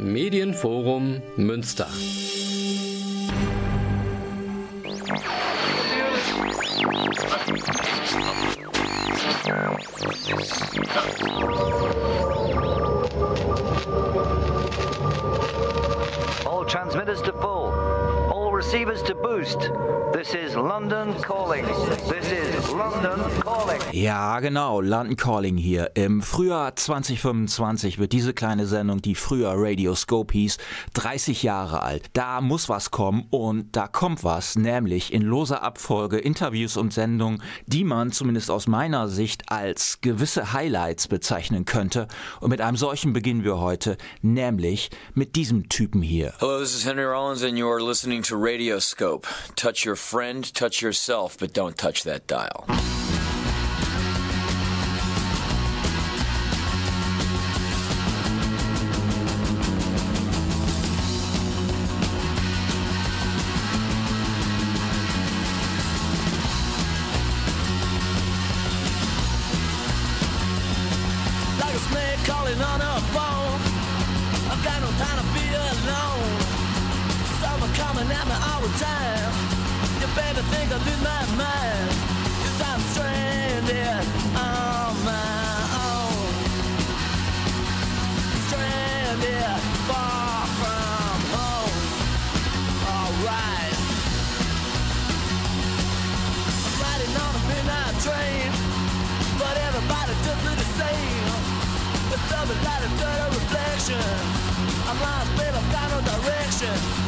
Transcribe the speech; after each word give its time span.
Medienforum 0.00 1.20
Münster. 1.36 1.86
All 16.46 16.64
transmitters 16.64 17.22
to 17.22 17.32
full. 17.32 17.97
Receivers 18.58 19.04
to 19.04 19.14
boost. 19.14 19.70
This 20.12 20.34
is 20.34 20.56
London 20.56 21.14
Calling. 21.22 21.64
This 22.08 22.32
is 22.32 22.72
London 22.72 23.20
Calling. 23.40 23.80
Ja, 23.92 24.40
genau, 24.40 24.80
London 24.80 25.16
Calling 25.16 25.56
hier. 25.56 25.92
Im 25.94 26.22
Frühjahr 26.22 26.74
2025 26.74 27.98
wird 27.98 28.12
diese 28.12 28.34
kleine 28.34 28.66
Sendung, 28.66 29.00
die 29.00 29.14
früher 29.14 29.52
Radioscope 29.54 30.32
hieß, 30.32 30.58
30 30.94 31.44
Jahre 31.44 31.82
alt. 31.82 32.06
Da 32.14 32.40
muss 32.40 32.68
was 32.68 32.90
kommen 32.90 33.26
und 33.30 33.76
da 33.76 33.86
kommt 33.86 34.24
was, 34.24 34.56
nämlich 34.56 35.12
in 35.12 35.22
loser 35.22 35.62
Abfolge 35.62 36.18
Interviews 36.18 36.76
und 36.76 36.92
Sendungen, 36.92 37.42
die 37.66 37.84
man 37.84 38.10
zumindest 38.10 38.50
aus 38.50 38.66
meiner 38.66 39.06
Sicht 39.08 39.52
als 39.52 40.00
gewisse 40.00 40.52
Highlights 40.52 41.06
bezeichnen 41.06 41.64
könnte. 41.64 42.08
Und 42.40 42.50
mit 42.50 42.60
einem 42.60 42.76
solchen 42.76 43.12
beginnen 43.12 43.44
wir 43.44 43.60
heute, 43.60 43.98
nämlich 44.20 44.90
mit 45.14 45.36
diesem 45.36 45.68
Typen 45.68 46.02
hier. 46.02 46.32
Hello, 46.40 46.58
this 46.58 46.74
is 46.74 46.84
Henry 46.84 47.04
Rollins, 47.04 47.44
and 47.44 47.56
you 47.56 47.70
are 47.70 47.80
listening 47.80 48.22
to 48.22 48.47
Radioscope. 48.48 49.26
Touch 49.56 49.84
your 49.84 49.94
friend, 49.94 50.54
touch 50.54 50.80
yourself, 50.80 51.36
but 51.38 51.52
don't 51.52 51.76
touch 51.76 52.04
that 52.04 52.26
dial. 52.26 52.64
Coming 77.98 78.16
at 78.16 78.26
me 78.26 78.34
all 78.46 78.60
the 78.60 78.72
time. 78.78 79.32
You 80.00 80.06
better 80.14 80.42
think 80.52 80.70
I 80.70 80.78
lose 80.86 81.02
my 81.02 81.22
mind. 81.34 81.90
Cause 82.42 82.60
I'm 82.70 82.80
stranded 82.94 84.06
on 84.38 84.94
my 85.02 85.58
own. 85.90 86.30
Stranded 88.46 89.58
far 89.90 90.46
from 90.60 91.18
home. 91.34 91.74
Alright. 92.86 93.74
I'm 96.66 96.74
riding 96.82 97.14
on 97.24 97.32
a 97.34 97.42
midnight 97.50 97.94
train. 98.06 98.50
But 99.42 99.54
everybody 99.68 100.12
just 100.22 100.40
look 100.46 100.58
the 100.64 100.70
same. 100.82 101.30
It's 102.14 102.26
something 102.30 102.60
like 102.62 102.82
a 102.84 103.28
reflection. 103.38 104.06
I'm 104.86 104.98
lost, 105.02 105.30
babe, 105.36 105.54
I've 105.54 105.72
got 105.72 105.86
no 105.90 105.98
direction. 106.12 107.07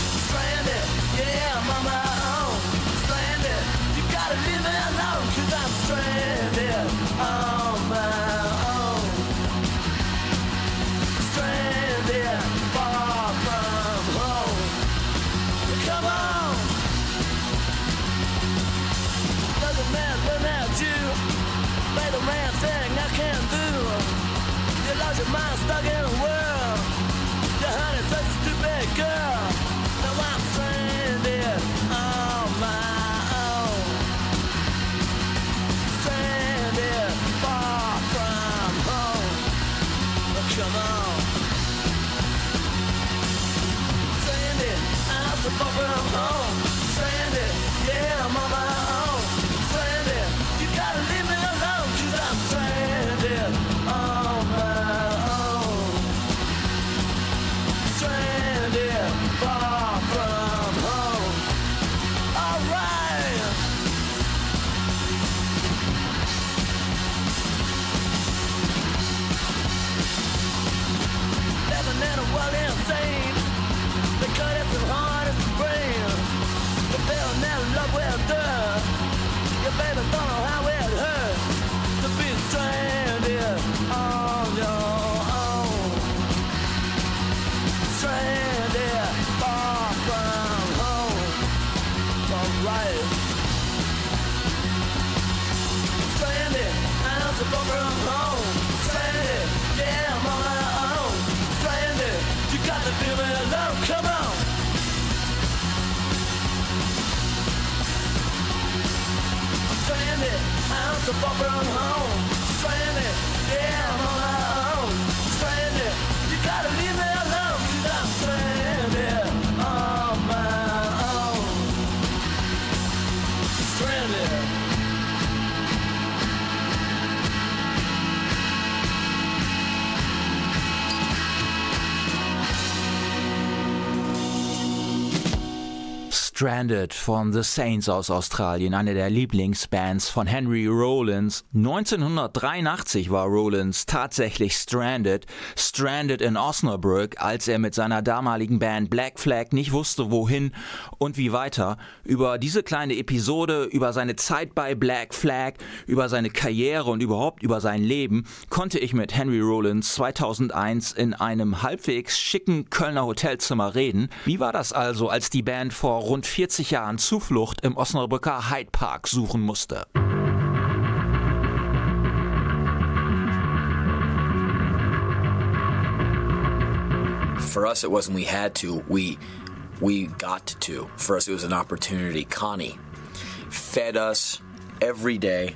Stranded 136.41 136.95
von 136.95 137.31
The 137.33 137.43
Saints 137.43 137.87
aus 137.87 138.09
Australien, 138.09 138.73
eine 138.73 138.95
der 138.95 139.11
Lieblingsbands 139.11 140.09
von 140.09 140.25
Henry 140.25 140.65
Rollins. 140.65 141.45
1983 141.53 143.11
war 143.11 143.27
Rollins 143.27 143.85
tatsächlich 143.85 144.55
stranded, 144.55 145.27
stranded 145.55 146.19
in 146.19 146.37
Osnabrück, 146.37 147.21
als 147.21 147.47
er 147.47 147.59
mit 147.59 147.75
seiner 147.75 148.01
damaligen 148.01 148.57
Band 148.57 148.89
Black 148.89 149.19
Flag 149.19 149.51
nicht 149.51 149.71
wusste, 149.71 150.09
wohin 150.09 150.51
und 150.97 151.15
wie 151.15 151.31
weiter. 151.31 151.77
Über 152.05 152.39
diese 152.39 152.63
kleine 152.63 152.97
Episode, 152.97 153.65
über 153.65 153.93
seine 153.93 154.15
Zeit 154.15 154.55
bei 154.55 154.73
Black 154.73 155.13
Flag, 155.13 155.53
über 155.85 156.09
seine 156.09 156.31
Karriere 156.31 156.89
und 156.89 157.03
überhaupt 157.03 157.43
über 157.43 157.61
sein 157.61 157.83
Leben 157.83 158.25
konnte 158.49 158.79
ich 158.79 158.95
mit 158.95 159.15
Henry 159.15 159.41
Rollins 159.41 159.93
2001 159.93 160.93
in 160.93 161.13
einem 161.13 161.61
halbwegs 161.61 162.19
schicken 162.19 162.71
Kölner 162.71 163.05
Hotelzimmer 163.05 163.75
reden. 163.75 164.09
Wie 164.25 164.39
war 164.39 164.51
das 164.51 164.73
also, 164.73 165.07
als 165.07 165.29
die 165.29 165.43
Band 165.43 165.71
vor 165.71 166.01
rund 166.01 166.30
40 166.31 166.71
Jahren 166.71 166.97
Zuflucht 166.97 167.61
im 167.61 167.77
Osnabrücker 167.77 168.49
Hyde 168.49 168.71
Park 168.71 169.07
suchen 169.07 169.41
musste? 169.41 169.85
for 177.51 177.67
us, 177.67 177.83
it 177.83 177.91
wasn't 177.91 178.15
we 178.15 178.23
had 178.23 178.55
to. 178.55 178.81
We 178.87 179.19
we 179.81 180.07
got 180.07 180.55
to. 180.61 180.89
For 180.95 181.17
us, 181.17 181.27
it 181.27 181.33
was 181.33 181.43
an 181.43 181.51
opportunity. 181.51 182.23
Connie 182.23 182.79
fed 183.49 183.97
us 183.97 184.39
every 184.81 185.17
day. 185.17 185.55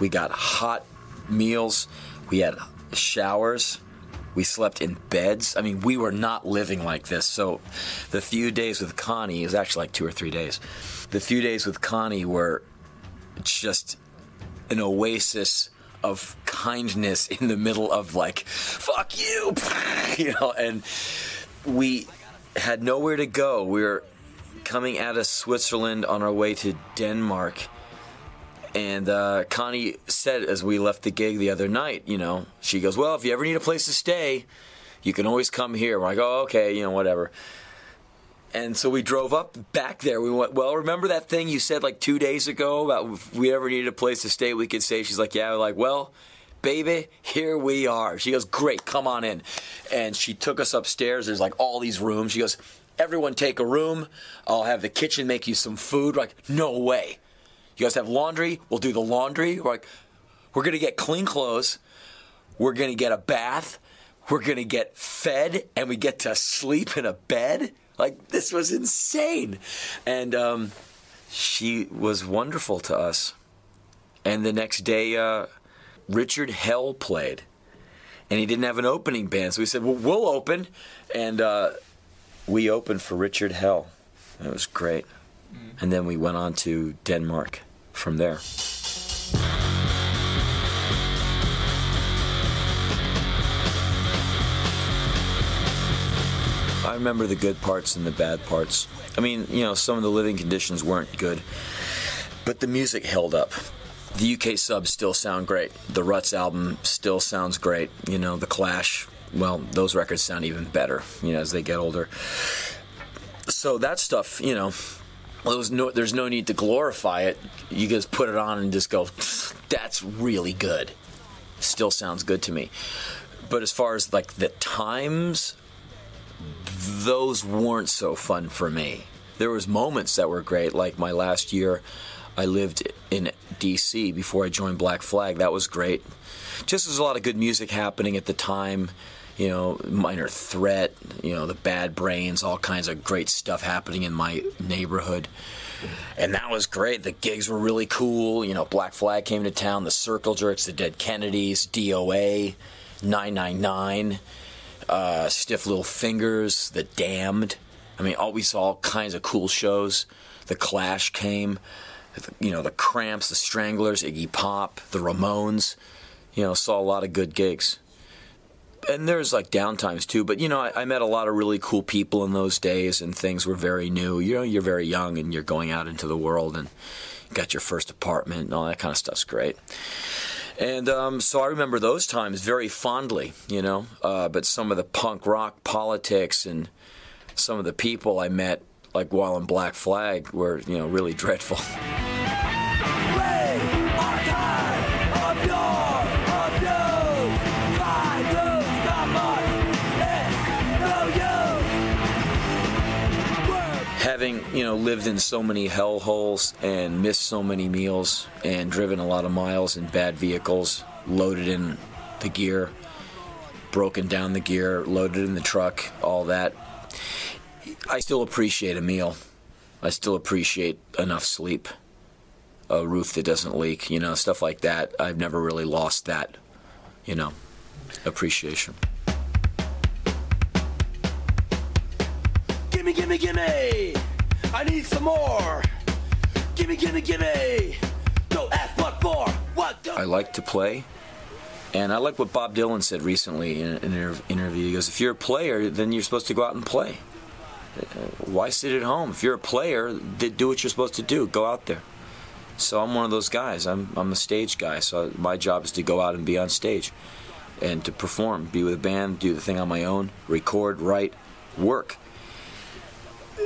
We 0.00 0.08
got 0.08 0.32
hot 0.32 0.84
meals. 1.28 1.86
We 2.30 2.40
had 2.40 2.56
showers. 2.92 3.78
We 4.36 4.44
slept 4.44 4.80
in 4.80 4.98
beds. 5.10 5.56
I 5.56 5.62
mean, 5.62 5.80
we 5.80 5.96
were 5.96 6.12
not 6.12 6.46
living 6.46 6.84
like 6.84 7.08
this. 7.08 7.26
So, 7.26 7.60
the 8.12 8.20
few 8.20 8.52
days 8.52 8.80
with 8.80 8.94
Connie, 8.94 9.42
it 9.42 9.46
was 9.46 9.54
actually 9.54 9.84
like 9.84 9.92
two 9.92 10.06
or 10.06 10.12
three 10.12 10.30
days. 10.30 10.60
The 11.10 11.18
few 11.18 11.40
days 11.40 11.66
with 11.66 11.80
Connie 11.80 12.24
were 12.24 12.62
just 13.42 13.98
an 14.70 14.78
oasis 14.78 15.70
of 16.04 16.36
kindness 16.44 17.26
in 17.28 17.48
the 17.48 17.56
middle 17.56 17.90
of 17.90 18.14
like, 18.14 18.40
fuck 18.40 19.18
you, 19.18 19.54
you 20.24 20.34
know, 20.40 20.52
and 20.52 20.82
we 21.64 22.06
had 22.56 22.82
nowhere 22.82 23.16
to 23.16 23.26
go. 23.26 23.64
We 23.64 23.82
were 23.82 24.04
coming 24.64 24.98
out 24.98 25.16
of 25.16 25.26
Switzerland 25.26 26.04
on 26.04 26.22
our 26.22 26.32
way 26.32 26.54
to 26.54 26.74
Denmark 26.94 27.68
and 28.76 29.08
uh, 29.08 29.44
Connie 29.48 29.96
said 30.06 30.44
as 30.44 30.62
we 30.62 30.78
left 30.78 31.02
the 31.02 31.10
gig 31.10 31.38
the 31.38 31.48
other 31.48 31.66
night, 31.66 32.02
you 32.04 32.18
know, 32.18 32.44
she 32.60 32.78
goes, 32.78 32.94
Well, 32.94 33.14
if 33.14 33.24
you 33.24 33.32
ever 33.32 33.42
need 33.42 33.56
a 33.56 33.60
place 33.60 33.86
to 33.86 33.92
stay, 33.92 34.44
you 35.02 35.14
can 35.14 35.26
always 35.26 35.48
come 35.48 35.72
here. 35.72 35.98
We're 35.98 36.04
like, 36.04 36.18
Oh, 36.18 36.42
okay, 36.42 36.76
you 36.76 36.82
know, 36.82 36.90
whatever. 36.90 37.30
And 38.52 38.76
so 38.76 38.90
we 38.90 39.00
drove 39.00 39.32
up 39.32 39.56
back 39.72 40.02
there. 40.02 40.20
We 40.20 40.30
went, 40.30 40.52
Well, 40.52 40.76
remember 40.76 41.08
that 41.08 41.26
thing 41.26 41.48
you 41.48 41.58
said 41.58 41.82
like 41.82 42.00
two 42.00 42.18
days 42.18 42.48
ago 42.48 42.84
about 42.84 43.14
if 43.14 43.34
we 43.34 43.50
ever 43.50 43.70
needed 43.70 43.88
a 43.88 43.92
place 43.92 44.20
to 44.22 44.28
stay, 44.28 44.52
we 44.52 44.66
could 44.66 44.82
stay? 44.82 45.02
She's 45.04 45.18
like, 45.18 45.34
Yeah. 45.34 45.52
We're 45.52 45.56
like, 45.56 45.76
Well, 45.76 46.12
baby, 46.60 47.06
here 47.22 47.56
we 47.56 47.86
are. 47.86 48.18
She 48.18 48.30
goes, 48.30 48.44
Great, 48.44 48.84
come 48.84 49.06
on 49.06 49.24
in. 49.24 49.40
And 49.90 50.14
she 50.14 50.34
took 50.34 50.60
us 50.60 50.74
upstairs. 50.74 51.24
There's 51.24 51.40
like 51.40 51.58
all 51.58 51.80
these 51.80 51.98
rooms. 51.98 52.32
She 52.32 52.40
goes, 52.40 52.58
Everyone 52.98 53.32
take 53.32 53.58
a 53.58 53.64
room. 53.64 54.06
I'll 54.46 54.64
have 54.64 54.82
the 54.82 54.90
kitchen 54.90 55.26
make 55.26 55.48
you 55.48 55.54
some 55.54 55.76
food. 55.76 56.14
We're 56.14 56.24
like, 56.24 56.34
No 56.46 56.78
way. 56.78 57.20
You 57.76 57.84
guys 57.84 57.94
have 57.94 58.08
laundry? 58.08 58.60
We'll 58.70 58.78
do 58.78 58.92
the 58.92 59.00
laundry. 59.00 59.60
We're 59.60 59.72
like, 59.72 59.86
we're 60.54 60.62
gonna 60.62 60.78
get 60.78 60.96
clean 60.96 61.26
clothes. 61.26 61.78
We're 62.58 62.72
gonna 62.72 62.94
get 62.94 63.12
a 63.12 63.18
bath. 63.18 63.78
We're 64.30 64.40
gonna 64.40 64.64
get 64.64 64.96
fed, 64.96 65.68
and 65.76 65.88
we 65.88 65.96
get 65.96 66.18
to 66.20 66.34
sleep 66.34 66.96
in 66.96 67.04
a 67.04 67.12
bed. 67.12 67.72
Like 67.98 68.28
this 68.28 68.52
was 68.52 68.72
insane, 68.72 69.58
and 70.06 70.34
um, 70.34 70.72
she 71.30 71.84
was 71.84 72.24
wonderful 72.24 72.80
to 72.80 72.96
us. 72.96 73.34
And 74.24 74.44
the 74.44 74.52
next 74.52 74.80
day, 74.80 75.16
uh, 75.16 75.46
Richard 76.08 76.50
Hell 76.50 76.94
played, 76.94 77.42
and 78.30 78.40
he 78.40 78.46
didn't 78.46 78.64
have 78.64 78.78
an 78.78 78.86
opening 78.86 79.26
band, 79.26 79.54
so 79.54 79.62
we 79.62 79.66
said, 79.66 79.84
"Well, 79.84 79.94
we'll 79.94 80.26
open," 80.26 80.66
and 81.14 81.40
uh, 81.40 81.72
we 82.46 82.70
opened 82.70 83.02
for 83.02 83.16
Richard 83.16 83.52
Hell. 83.52 83.88
It 84.42 84.50
was 84.50 84.66
great. 84.66 85.06
And 85.80 85.92
then 85.92 86.06
we 86.06 86.16
went 86.16 86.36
on 86.36 86.54
to 86.54 86.94
Denmark 87.04 87.60
from 87.96 88.16
there. 88.16 88.38
I 96.86 96.94
remember 96.94 97.26
the 97.26 97.34
good 97.34 97.60
parts 97.60 97.96
and 97.96 98.06
the 98.06 98.12
bad 98.12 98.44
parts. 98.46 98.86
I 99.18 99.20
mean, 99.20 99.46
you 99.50 99.62
know, 99.62 99.74
some 99.74 99.96
of 99.96 100.02
the 100.02 100.10
living 100.10 100.36
conditions 100.36 100.84
weren't 100.84 101.16
good, 101.18 101.42
but 102.44 102.60
the 102.60 102.66
music 102.66 103.04
held 103.04 103.34
up. 103.34 103.52
The 104.16 104.34
UK 104.34 104.56
subs 104.56 104.90
still 104.90 105.12
sound 105.12 105.46
great. 105.46 105.72
The 105.88 106.02
Ruts 106.02 106.32
album 106.32 106.78
still 106.82 107.20
sounds 107.20 107.58
great. 107.58 107.90
You 108.08 108.18
know, 108.18 108.36
The 108.36 108.46
Clash, 108.46 109.06
well, 109.34 109.58
those 109.72 109.94
records 109.94 110.22
sound 110.22 110.44
even 110.44 110.64
better, 110.64 111.02
you 111.22 111.32
know, 111.32 111.40
as 111.40 111.50
they 111.50 111.62
get 111.62 111.76
older. 111.76 112.08
So 113.48 113.78
that 113.78 113.98
stuff, 113.98 114.40
you 114.40 114.54
know, 114.54 114.72
there's 115.54 115.70
no, 115.70 115.90
there's 115.90 116.14
no 116.14 116.28
need 116.28 116.48
to 116.48 116.52
glorify 116.52 117.22
it. 117.22 117.38
You 117.70 117.88
just 117.88 118.10
put 118.10 118.28
it 118.28 118.36
on 118.36 118.58
and 118.58 118.72
just 118.72 118.90
go, 118.90 119.08
that's 119.68 120.02
really 120.02 120.52
good. 120.52 120.92
Still 121.60 121.90
sounds 121.90 122.22
good 122.22 122.42
to 122.42 122.52
me. 122.52 122.70
But 123.48 123.62
as 123.62 123.72
far 123.72 123.94
as 123.94 124.12
like 124.12 124.34
the 124.34 124.48
times, 124.48 125.54
those 127.04 127.44
weren't 127.44 127.88
so 127.88 128.14
fun 128.14 128.48
for 128.48 128.70
me. 128.70 129.04
There 129.38 129.50
was 129.50 129.68
moments 129.68 130.16
that 130.16 130.28
were 130.28 130.42
great, 130.42 130.74
like 130.74 130.98
my 130.98 131.12
last 131.12 131.52
year, 131.52 131.82
I 132.36 132.44
lived 132.44 132.92
in 133.10 133.30
D.C. 133.58 134.12
before 134.12 134.44
I 134.44 134.48
joined 134.48 134.78
Black 134.78 135.02
Flag. 135.02 135.36
That 135.38 135.52
was 135.52 135.66
great. 135.66 136.04
Just 136.66 136.86
there's 136.86 136.98
a 136.98 137.02
lot 137.02 137.16
of 137.16 137.22
good 137.22 137.36
music 137.36 137.70
happening 137.70 138.16
at 138.16 138.26
the 138.26 138.32
time 138.32 138.90
you 139.36 139.48
know, 139.48 139.78
Minor 139.86 140.28
Threat, 140.28 140.94
you 141.22 141.34
know, 141.34 141.46
the 141.46 141.54
Bad 141.54 141.94
Brains, 141.94 142.42
all 142.42 142.58
kinds 142.58 142.88
of 142.88 143.04
great 143.04 143.28
stuff 143.28 143.62
happening 143.62 144.02
in 144.02 144.12
my 144.12 144.42
neighborhood. 144.58 145.28
And 146.16 146.34
that 146.34 146.50
was 146.50 146.66
great. 146.66 147.02
The 147.02 147.12
gigs 147.12 147.48
were 147.48 147.58
really 147.58 147.86
cool. 147.86 148.44
You 148.44 148.54
know, 148.54 148.64
Black 148.64 148.94
Flag 148.94 149.26
came 149.26 149.44
to 149.44 149.50
town, 149.50 149.84
the 149.84 149.90
Circle 149.90 150.34
Jerks, 150.34 150.64
the 150.64 150.72
Dead 150.72 150.96
Kennedys, 150.96 151.66
DOA, 151.66 152.54
999, 153.02 154.18
uh, 154.88 155.28
Stiff 155.28 155.66
Little 155.66 155.84
Fingers, 155.84 156.70
The 156.70 156.84
Damned. 156.84 157.56
I 157.98 158.02
mean, 158.02 158.14
all 158.14 158.32
we 158.32 158.42
saw 158.42 158.60
all 158.60 158.76
kinds 158.76 159.14
of 159.14 159.20
cool 159.20 159.48
shows. 159.48 160.06
The 160.46 160.54
Clash 160.54 161.10
came, 161.10 161.58
you 162.40 162.50
know, 162.50 162.62
the 162.62 162.70
Cramps, 162.70 163.28
the 163.28 163.34
Stranglers, 163.34 164.02
Iggy 164.02 164.32
Pop, 164.32 164.80
the 164.92 164.98
Ramones. 164.98 165.76
You 166.32 166.44
know, 166.44 166.54
saw 166.54 166.78
a 166.78 166.82
lot 166.82 167.04
of 167.04 167.12
good 167.12 167.34
gigs 167.34 167.78
and 168.88 169.08
there's 169.08 169.32
like 169.32 169.50
downtimes 169.50 170.06
too. 170.06 170.24
But 170.24 170.40
you 170.40 170.48
know, 170.48 170.60
I, 170.60 170.82
I, 170.82 170.84
met 170.84 171.02
a 171.02 171.06
lot 171.06 171.28
of 171.28 171.34
really 171.34 171.58
cool 171.58 171.82
people 171.82 172.24
in 172.24 172.32
those 172.32 172.58
days, 172.58 173.00
and 173.00 173.14
things 173.14 173.46
were 173.46 173.54
very 173.54 173.90
new. 173.90 174.18
You 174.18 174.36
know, 174.36 174.42
you're 174.42 174.62
very 174.62 174.86
young, 174.86 175.18
and 175.18 175.32
you're 175.32 175.42
going 175.42 175.70
out 175.70 175.86
into 175.86 176.06
the 176.06 176.16
world, 176.16 176.56
and 176.56 176.68
got 177.34 177.54
your 177.54 177.60
first 177.60 177.90
apartment, 177.90 178.42
and 178.42 178.54
all 178.54 178.66
that 178.66 178.78
kind 178.78 178.92
of 178.92 178.98
stuff's 178.98 179.24
great. 179.24 179.56
And 180.58 180.88
um, 180.88 181.20
so 181.20 181.42
I 181.42 181.46
remember 181.46 181.78
those 181.78 182.06
times 182.06 182.40
very 182.40 182.68
fondly, 182.68 183.32
you 183.48 183.62
know. 183.62 183.86
Uh, 184.02 184.28
but 184.28 184.46
some 184.46 184.70
of 184.70 184.76
the 184.76 184.84
punk 184.84 185.26
rock 185.26 185.62
politics 185.64 186.46
and 186.46 186.68
some 187.34 187.58
of 187.58 187.64
the 187.64 187.74
people 187.74 188.18
I 188.18 188.28
met, 188.28 188.62
like 188.94 189.12
while 189.12 189.36
in 189.36 189.44
Black 189.44 189.74
Flag, 189.74 190.30
were 190.30 190.60
you 190.60 190.78
know 190.78 190.86
really 190.86 191.12
dreadful. 191.24 191.58
Having 204.16 204.42
you 204.56 204.64
know 204.64 204.74
lived 204.74 205.06
in 205.06 205.18
so 205.18 205.42
many 205.42 205.68
hellholes 205.68 206.54
and 206.62 207.02
missed 207.02 207.20
so 207.20 207.42
many 207.42 207.68
meals 207.68 208.26
and 208.42 208.70
driven 208.70 208.98
a 208.98 209.06
lot 209.06 209.26
of 209.26 209.30
miles 209.30 209.76
in 209.76 209.84
bad 209.88 210.16
vehicles, 210.16 210.82
loaded 211.06 211.46
in 211.46 211.76
the 212.20 212.28
gear, 212.30 212.70
broken 213.72 214.06
down 214.06 214.32
the 214.32 214.40
gear, 214.40 214.82
loaded 214.86 215.22
in 215.22 215.34
the 215.34 215.40
truck, 215.42 215.84
all 216.02 216.24
that. 216.24 216.54
I 217.90 218.00
still 218.00 218.22
appreciate 218.22 218.78
a 218.78 218.80
meal. 218.80 219.16
I 219.82 219.90
still 219.90 220.14
appreciate 220.14 220.78
enough 220.98 221.24
sleep, 221.24 221.68
a 222.70 222.86
roof 222.86 223.12
that 223.12 223.24
doesn't 223.26 223.54
leak, 223.54 223.90
you 223.90 224.00
know, 224.00 224.14
stuff 224.14 224.40
like 224.40 224.62
that. 224.62 224.94
I've 224.98 225.18
never 225.18 225.42
really 225.42 225.66
lost 225.66 226.06
that, 226.06 226.38
you 227.04 227.16
know, 227.16 227.34
appreciation. 228.06 228.72
Gimme, 232.86 233.00
gimme, 233.00 233.18
gimme! 233.18 233.94
I 234.54 234.62
need 234.62 234.86
some 234.86 235.02
more. 235.02 235.60
Gimme, 236.54 236.76
gimme, 236.76 237.00
gimme. 237.00 237.74
What 238.30 239.02
for. 239.02 239.28
What? 239.56 239.88
I 239.96 240.04
like 240.04 240.34
to 240.34 240.42
play. 240.42 240.84
And 241.74 241.92
I 241.92 241.96
like 241.96 242.16
what 242.20 242.32
Bob 242.32 242.54
Dylan 242.54 242.84
said 242.84 243.02
recently 243.02 243.60
in 243.60 243.78
an 243.78 244.22
interview. 244.28 244.66
He 244.66 244.72
goes, 244.72 244.88
If 244.88 245.00
you're 245.00 245.10
a 245.10 245.16
player, 245.16 245.68
then 245.68 245.90
you're 245.90 246.04
supposed 246.04 246.28
to 246.28 246.34
go 246.34 246.44
out 246.44 246.54
and 246.54 246.64
play. 246.64 246.98
Uh, 247.76 247.82
why 248.24 248.50
sit 248.50 248.72
at 248.72 248.84
home? 248.84 249.10
If 249.10 249.24
you're 249.24 249.34
a 249.34 249.38
player, 249.38 249.92
do 249.92 250.46
what 250.46 250.62
you're 250.62 250.70
supposed 250.70 250.94
to 250.94 251.02
do. 251.02 251.26
Go 251.26 251.44
out 251.44 251.66
there. 251.66 251.82
So 252.56 252.80
I'm 252.80 252.94
one 252.94 253.04
of 253.04 253.10
those 253.10 253.28
guys. 253.28 253.66
I'm, 253.66 253.92
I'm 253.96 254.12
a 254.12 254.16
stage 254.16 254.58
guy. 254.58 254.78
So 254.78 255.10
my 255.18 255.36
job 255.36 255.64
is 255.64 255.72
to 255.72 255.82
go 255.82 256.00
out 256.00 256.14
and 256.14 256.24
be 256.24 256.38
on 256.38 256.50
stage 256.50 256.92
and 257.60 257.84
to 257.84 257.90
perform, 257.90 258.44
be 258.44 258.62
with 258.62 258.74
a 258.74 258.78
band, 258.78 259.18
do 259.18 259.34
the 259.34 259.40
thing 259.40 259.58
on 259.58 259.66
my 259.66 259.82
own, 259.82 260.10
record, 260.28 260.80
write, 260.80 261.14
work 261.58 261.96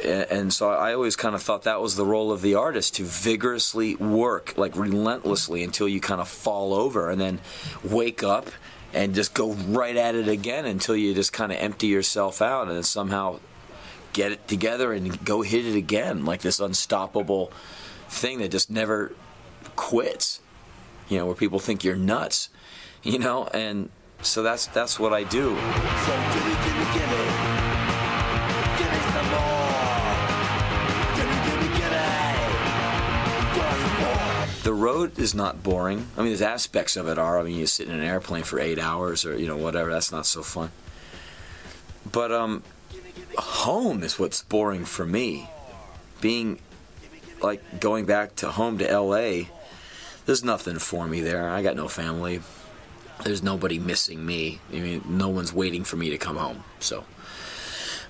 and 0.04 0.52
so 0.52 0.70
I 0.70 0.94
always 0.94 1.16
kind 1.16 1.34
of 1.34 1.42
thought 1.42 1.64
that 1.64 1.80
was 1.80 1.96
the 1.96 2.04
role 2.04 2.32
of 2.32 2.42
the 2.42 2.54
artist 2.54 2.96
to 2.96 3.04
vigorously 3.04 3.96
work, 3.96 4.56
like 4.56 4.76
relentlessly, 4.76 5.62
until 5.62 5.88
you 5.88 6.00
kind 6.00 6.20
of 6.20 6.28
fall 6.28 6.74
over 6.74 7.10
and 7.10 7.20
then 7.20 7.40
wake 7.82 8.22
up 8.22 8.50
and 8.92 9.14
just 9.14 9.34
go 9.34 9.52
right 9.52 9.96
at 9.96 10.14
it 10.14 10.28
again 10.28 10.66
until 10.66 10.96
you 10.96 11.14
just 11.14 11.32
kind 11.32 11.52
of 11.52 11.58
empty 11.58 11.86
yourself 11.86 12.42
out 12.42 12.68
and 12.68 12.84
somehow 12.84 13.38
get 14.12 14.32
it 14.32 14.48
together 14.48 14.92
and 14.92 15.24
go 15.24 15.42
hit 15.42 15.64
it 15.64 15.76
again, 15.76 16.24
like 16.24 16.40
this 16.40 16.58
unstoppable 16.60 17.52
thing 18.08 18.38
that 18.38 18.50
just 18.50 18.70
never 18.70 19.12
quits. 19.76 20.40
You 21.08 21.18
know, 21.18 21.26
where 21.26 21.34
people 21.34 21.58
think 21.58 21.82
you're 21.82 21.96
nuts, 21.96 22.50
you 23.02 23.18
know, 23.18 23.48
and 23.48 23.90
so 24.22 24.42
that's 24.42 24.66
that's 24.68 24.98
what 25.00 25.12
I 25.12 25.24
do. 25.24 25.56
So. 26.06 27.39
Road 34.68 35.18
is 35.18 35.34
not 35.34 35.62
boring. 35.62 36.06
I 36.16 36.20
mean, 36.20 36.28
there's 36.28 36.42
aspects 36.42 36.96
of 36.96 37.08
it 37.08 37.18
are. 37.18 37.38
I 37.38 37.42
mean, 37.42 37.56
you 37.56 37.66
sit 37.66 37.88
in 37.88 37.94
an 37.94 38.02
airplane 38.02 38.42
for 38.42 38.60
eight 38.60 38.78
hours 38.78 39.24
or 39.24 39.36
you 39.36 39.46
know 39.46 39.56
whatever. 39.56 39.90
That's 39.90 40.12
not 40.12 40.26
so 40.26 40.42
fun. 40.42 40.70
But 42.10 42.32
um, 42.32 42.62
home 43.36 44.02
is 44.02 44.18
what's 44.18 44.42
boring 44.42 44.84
for 44.84 45.06
me. 45.06 45.48
Being 46.20 46.58
like 47.40 47.80
going 47.80 48.04
back 48.04 48.36
to 48.36 48.50
home 48.50 48.78
to 48.78 48.90
L.A. 48.90 49.48
There's 50.26 50.44
nothing 50.44 50.78
for 50.78 51.06
me 51.06 51.22
there. 51.22 51.48
I 51.48 51.62
got 51.62 51.76
no 51.76 51.88
family. 51.88 52.42
There's 53.24 53.42
nobody 53.42 53.78
missing 53.78 54.24
me. 54.24 54.60
I 54.70 54.80
mean, 54.80 55.04
no 55.08 55.28
one's 55.28 55.52
waiting 55.52 55.84
for 55.84 55.96
me 55.96 56.10
to 56.10 56.18
come 56.18 56.36
home. 56.36 56.64
So 56.78 57.04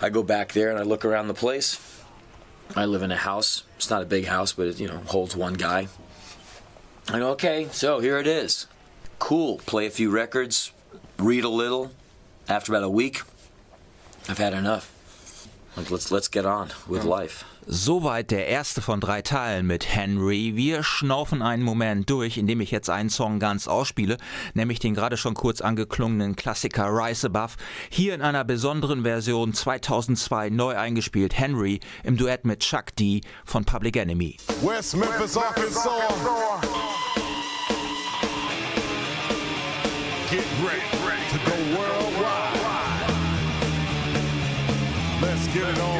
I 0.01 0.11
go 0.11 0.23
back 0.23 0.53
there 0.53 0.71
and 0.71 0.79
I 0.79 0.83
look 0.83 1.05
around 1.05 1.29
the 1.29 1.35
place. 1.35 1.81
I 2.75 2.85
live 2.87 3.03
in 3.03 3.11
a 3.11 3.17
house. 3.17 3.65
It's 3.77 3.91
not 3.91 4.03
a 4.03 4.07
big 4.07 4.27
house, 4.27 4.53
but 4.53 4.67
it 4.67 4.81
you 4.81 4.89
know 4.89 4.99
holds 5.07 5.37
one 5.37 5.55
guy. 5.55 5.89
I 7.13 7.19
go, 7.19 7.31
okay, 7.31 7.67
so 7.73 7.99
here 7.99 8.19
it 8.19 8.27
is. 8.29 8.67
Cool. 9.19 9.59
Play 9.67 9.87
a 9.87 9.91
few 9.91 10.11
records, 10.11 10.73
read 11.19 11.43
a 11.43 11.49
little. 11.49 11.91
After 12.49 12.73
about 12.73 12.85
a 12.85 12.91
week, 12.91 13.23
I've 14.29 14.39
had 14.39 14.55
enough. 14.55 14.93
Let's 15.77 16.13
let's 16.13 16.29
get 16.29 16.47
on 16.47 16.73
with 16.89 17.05
life. 17.05 17.45
Soweit 17.67 18.31
der 18.31 18.49
erste 18.49 18.81
von 18.83 19.01
drei 19.01 19.23
Teilen 19.23 19.67
mit 19.67 19.95
Henry. 19.95 20.53
Wir 20.57 20.83
schnaufen 20.83 21.43
einen 21.43 21.63
Moment 21.63 22.11
durch, 22.11 22.39
indem 22.39 22.61
ich 22.61 22.71
jetzt 22.71 22.91
einen 22.91 23.11
Song 23.11 23.39
ganz 23.39 23.69
ausspiele, 23.69 24.17
nämlich 24.55 24.79
den 24.79 24.95
gerade 24.95 25.17
schon 25.17 25.35
kurz 25.35 25.61
angeklungenen 25.61 26.37
Klassiker 26.37 26.89
Rise 26.91 27.29
Above. 27.29 27.55
Hier 27.89 28.15
in 28.15 28.23
einer 28.23 28.45
besonderen 28.45 29.03
Version 29.03 29.55
2002 29.55 30.51
neu 30.51 30.77
eingespielt 30.77 31.39
Henry 31.39 31.81
im 32.03 32.17
Duett 32.17 32.45
mit 32.45 32.61
Chuck 32.61 32.97
D 32.99 33.21
von 33.45 33.65
Public 33.65 33.97
Enemy. 33.97 34.37
West 34.63 34.97
Memphis, 34.97 35.37
Arkansas. 35.37 35.89
Get 40.61 40.69
ready 40.69 41.23
to 41.33 41.39
go 41.47 41.57
worldwide. 41.79 43.11
Let's 45.23 45.47
get 45.55 45.69
it 45.69 45.79
on. 45.79 46.00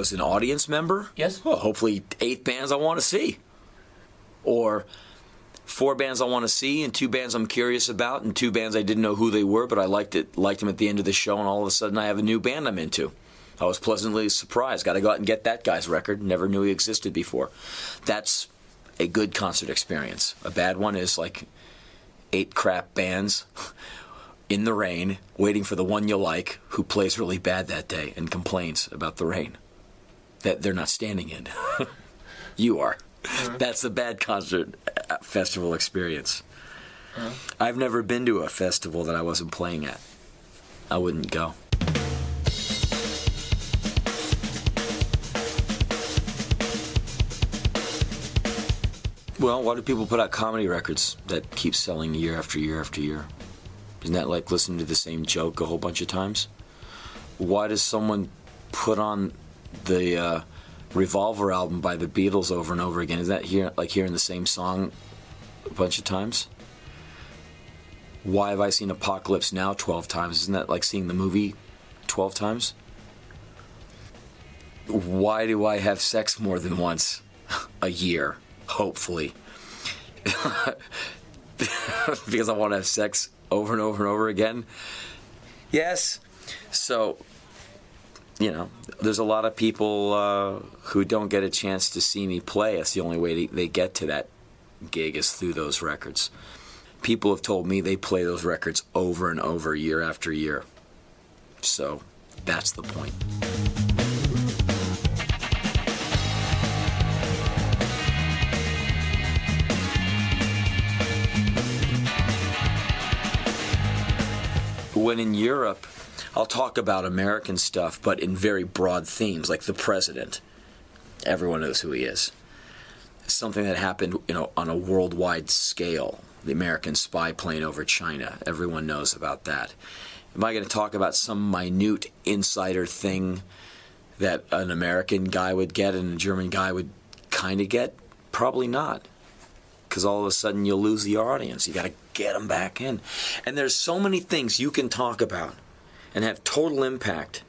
Was 0.00 0.12
an 0.12 0.20
audience 0.22 0.66
member, 0.66 1.10
Yes. 1.14 1.44
well, 1.44 1.56
hopefully 1.56 2.02
eight 2.20 2.42
bands 2.42 2.72
I 2.72 2.76
want 2.76 2.98
to 2.98 3.04
see, 3.04 3.36
or 4.44 4.86
four 5.66 5.94
bands 5.94 6.22
I 6.22 6.24
want 6.24 6.42
to 6.44 6.48
see, 6.48 6.82
and 6.82 6.94
two 6.94 7.06
bands 7.06 7.34
I'm 7.34 7.46
curious 7.46 7.90
about, 7.90 8.22
and 8.22 8.34
two 8.34 8.50
bands 8.50 8.74
I 8.74 8.80
didn't 8.80 9.02
know 9.02 9.14
who 9.14 9.30
they 9.30 9.44
were, 9.44 9.66
but 9.66 9.78
I 9.78 9.84
liked 9.84 10.14
it, 10.14 10.38
liked 10.38 10.60
them 10.60 10.70
at 10.70 10.78
the 10.78 10.88
end 10.88 11.00
of 11.00 11.04
the 11.04 11.12
show, 11.12 11.36
and 11.38 11.46
all 11.46 11.60
of 11.60 11.66
a 11.68 11.70
sudden 11.70 11.98
I 11.98 12.06
have 12.06 12.16
a 12.18 12.22
new 12.22 12.40
band 12.40 12.66
I'm 12.66 12.78
into. 12.78 13.12
I 13.60 13.66
was 13.66 13.78
pleasantly 13.78 14.30
surprised. 14.30 14.86
Got 14.86 14.94
to 14.94 15.02
go 15.02 15.10
out 15.10 15.18
and 15.18 15.26
get 15.26 15.44
that 15.44 15.64
guy's 15.64 15.86
record. 15.86 16.22
Never 16.22 16.48
knew 16.48 16.62
he 16.62 16.70
existed 16.70 17.12
before. 17.12 17.50
That's 18.06 18.48
a 18.98 19.06
good 19.06 19.34
concert 19.34 19.68
experience. 19.68 20.34
A 20.42 20.50
bad 20.50 20.78
one 20.78 20.96
is 20.96 21.18
like 21.18 21.46
eight 22.32 22.54
crap 22.54 22.94
bands 22.94 23.44
in 24.48 24.64
the 24.64 24.72
rain, 24.72 25.18
waiting 25.36 25.62
for 25.62 25.76
the 25.76 25.84
one 25.84 26.08
you 26.08 26.16
like, 26.16 26.58
who 26.68 26.82
plays 26.82 27.18
really 27.18 27.36
bad 27.36 27.66
that 27.66 27.86
day 27.86 28.14
and 28.16 28.30
complains 28.30 28.88
about 28.92 29.18
the 29.18 29.26
rain 29.26 29.58
that 30.40 30.62
they're 30.62 30.72
not 30.72 30.88
standing 30.88 31.28
in. 31.28 31.48
you 32.56 32.78
are. 32.80 32.96
That's 33.58 33.82
the 33.82 33.90
bad 33.90 34.20
concert 34.20 34.74
uh, 35.08 35.18
festival 35.22 35.74
experience. 35.74 36.42
I've 37.58 37.76
never 37.76 38.02
been 38.02 38.24
to 38.26 38.38
a 38.38 38.48
festival 38.48 39.04
that 39.04 39.16
I 39.16 39.22
wasn't 39.22 39.52
playing 39.52 39.84
at. 39.84 40.00
I 40.90 40.98
wouldn't 40.98 41.30
go. 41.30 41.54
Well, 49.38 49.62
why 49.62 49.74
do 49.74 49.80
people 49.80 50.06
put 50.06 50.20
out 50.20 50.30
comedy 50.30 50.68
records 50.68 51.16
that 51.28 51.50
keep 51.56 51.74
selling 51.74 52.14
year 52.14 52.36
after 52.36 52.58
year 52.58 52.78
after 52.78 53.00
year? 53.00 53.24
Isn't 54.02 54.14
that 54.14 54.28
like 54.28 54.50
listening 54.50 54.78
to 54.80 54.84
the 54.84 54.94
same 54.94 55.24
joke 55.24 55.60
a 55.60 55.66
whole 55.66 55.78
bunch 55.78 56.02
of 56.02 56.08
times? 56.08 56.48
Why 57.38 57.68
does 57.68 57.80
someone 57.80 58.28
put 58.70 58.98
on 58.98 59.32
the 59.84 60.16
uh, 60.16 60.40
Revolver 60.94 61.52
album 61.52 61.80
by 61.80 61.96
the 61.96 62.06
Beatles 62.06 62.50
over 62.50 62.72
and 62.72 62.80
over 62.80 63.00
again? 63.00 63.18
Is 63.18 63.28
that 63.28 63.44
here 63.46 63.72
like 63.76 63.90
hearing 63.90 64.12
the 64.12 64.18
same 64.18 64.46
song 64.46 64.92
a 65.66 65.70
bunch 65.70 65.98
of 65.98 66.04
times? 66.04 66.48
Why 68.22 68.50
have 68.50 68.60
I 68.60 68.70
seen 68.70 68.90
Apocalypse 68.90 69.52
Now 69.52 69.72
12 69.72 70.06
times? 70.08 70.42
Isn't 70.42 70.54
that 70.54 70.68
like 70.68 70.84
seeing 70.84 71.08
the 71.08 71.14
movie 71.14 71.54
12 72.06 72.34
times? 72.34 72.74
Why 74.86 75.46
do 75.46 75.64
I 75.64 75.78
have 75.78 76.00
sex 76.00 76.38
more 76.40 76.58
than 76.58 76.76
once 76.76 77.22
a 77.80 77.88
year? 77.88 78.36
Hopefully. 78.66 79.32
because 81.56 82.48
I 82.48 82.52
want 82.52 82.72
to 82.72 82.76
have 82.76 82.86
sex 82.86 83.30
over 83.50 83.72
and 83.72 83.80
over 83.80 84.04
and 84.04 84.12
over 84.12 84.28
again? 84.28 84.66
Yes. 85.70 86.20
So, 86.70 87.18
you 88.40 88.50
know, 88.50 88.70
there's 89.02 89.18
a 89.18 89.24
lot 89.24 89.44
of 89.44 89.54
people 89.54 90.14
uh, 90.14 90.58
who 90.88 91.04
don't 91.04 91.28
get 91.28 91.44
a 91.44 91.50
chance 91.50 91.90
to 91.90 92.00
see 92.00 92.26
me 92.26 92.40
play. 92.40 92.78
That's 92.78 92.94
the 92.94 93.02
only 93.02 93.18
way 93.18 93.46
they 93.46 93.68
get 93.68 93.94
to 93.96 94.06
that 94.06 94.28
gig 94.90 95.14
is 95.14 95.32
through 95.32 95.52
those 95.52 95.82
records. 95.82 96.30
People 97.02 97.30
have 97.32 97.42
told 97.42 97.66
me 97.66 97.82
they 97.82 97.96
play 97.96 98.24
those 98.24 98.44
records 98.44 98.82
over 98.94 99.30
and 99.30 99.40
over 99.40 99.74
year 99.74 100.00
after 100.00 100.32
year. 100.32 100.64
So 101.60 102.02
that's 102.46 102.72
the 102.72 102.82
point. 102.82 103.12
when 114.94 115.18
in 115.18 115.32
Europe, 115.32 115.86
I'll 116.36 116.46
talk 116.46 116.78
about 116.78 117.04
American 117.04 117.56
stuff, 117.56 118.00
but 118.00 118.20
in 118.20 118.36
very 118.36 118.62
broad 118.62 119.08
themes, 119.08 119.50
like 119.50 119.62
the 119.62 119.74
president. 119.74 120.40
Everyone 121.26 121.60
knows 121.60 121.80
who 121.80 121.90
he 121.90 122.04
is. 122.04 122.30
Something 123.26 123.64
that 123.64 123.76
happened, 123.76 124.16
you 124.28 124.34
know, 124.34 124.50
on 124.56 124.68
a 124.68 124.76
worldwide 124.76 125.50
scale. 125.50 126.20
The 126.44 126.52
American 126.52 126.94
spy 126.94 127.32
plane 127.32 127.64
over 127.64 127.84
China. 127.84 128.38
Everyone 128.46 128.86
knows 128.86 129.14
about 129.14 129.44
that. 129.44 129.74
Am 130.36 130.44
I 130.44 130.52
going 130.52 130.64
to 130.64 130.70
talk 130.70 130.94
about 130.94 131.16
some 131.16 131.50
minute 131.50 132.06
insider 132.24 132.86
thing 132.86 133.42
that 134.18 134.44
an 134.52 134.70
American 134.70 135.24
guy 135.24 135.52
would 135.52 135.74
get 135.74 135.96
and 135.96 136.14
a 136.14 136.16
German 136.16 136.48
guy 136.48 136.70
would 136.70 136.90
kind 137.30 137.60
of 137.60 137.68
get? 137.68 137.96
Probably 138.30 138.68
not. 138.68 139.06
Because 139.88 140.04
all 140.04 140.20
of 140.20 140.26
a 140.26 140.30
sudden 140.30 140.64
you'll 140.64 140.80
lose 140.80 141.02
the 141.02 141.16
audience. 141.16 141.66
You 141.66 141.74
got 141.74 141.86
to 141.86 141.92
get 142.14 142.34
them 142.34 142.46
back 142.46 142.80
in. 142.80 143.00
And 143.44 143.58
there's 143.58 143.74
so 143.74 143.98
many 143.98 144.20
things 144.20 144.60
you 144.60 144.70
can 144.70 144.88
talk 144.88 145.20
about 145.20 145.56
and 146.14 146.24
have 146.24 146.42
total 146.44 146.82
impact 146.82 147.42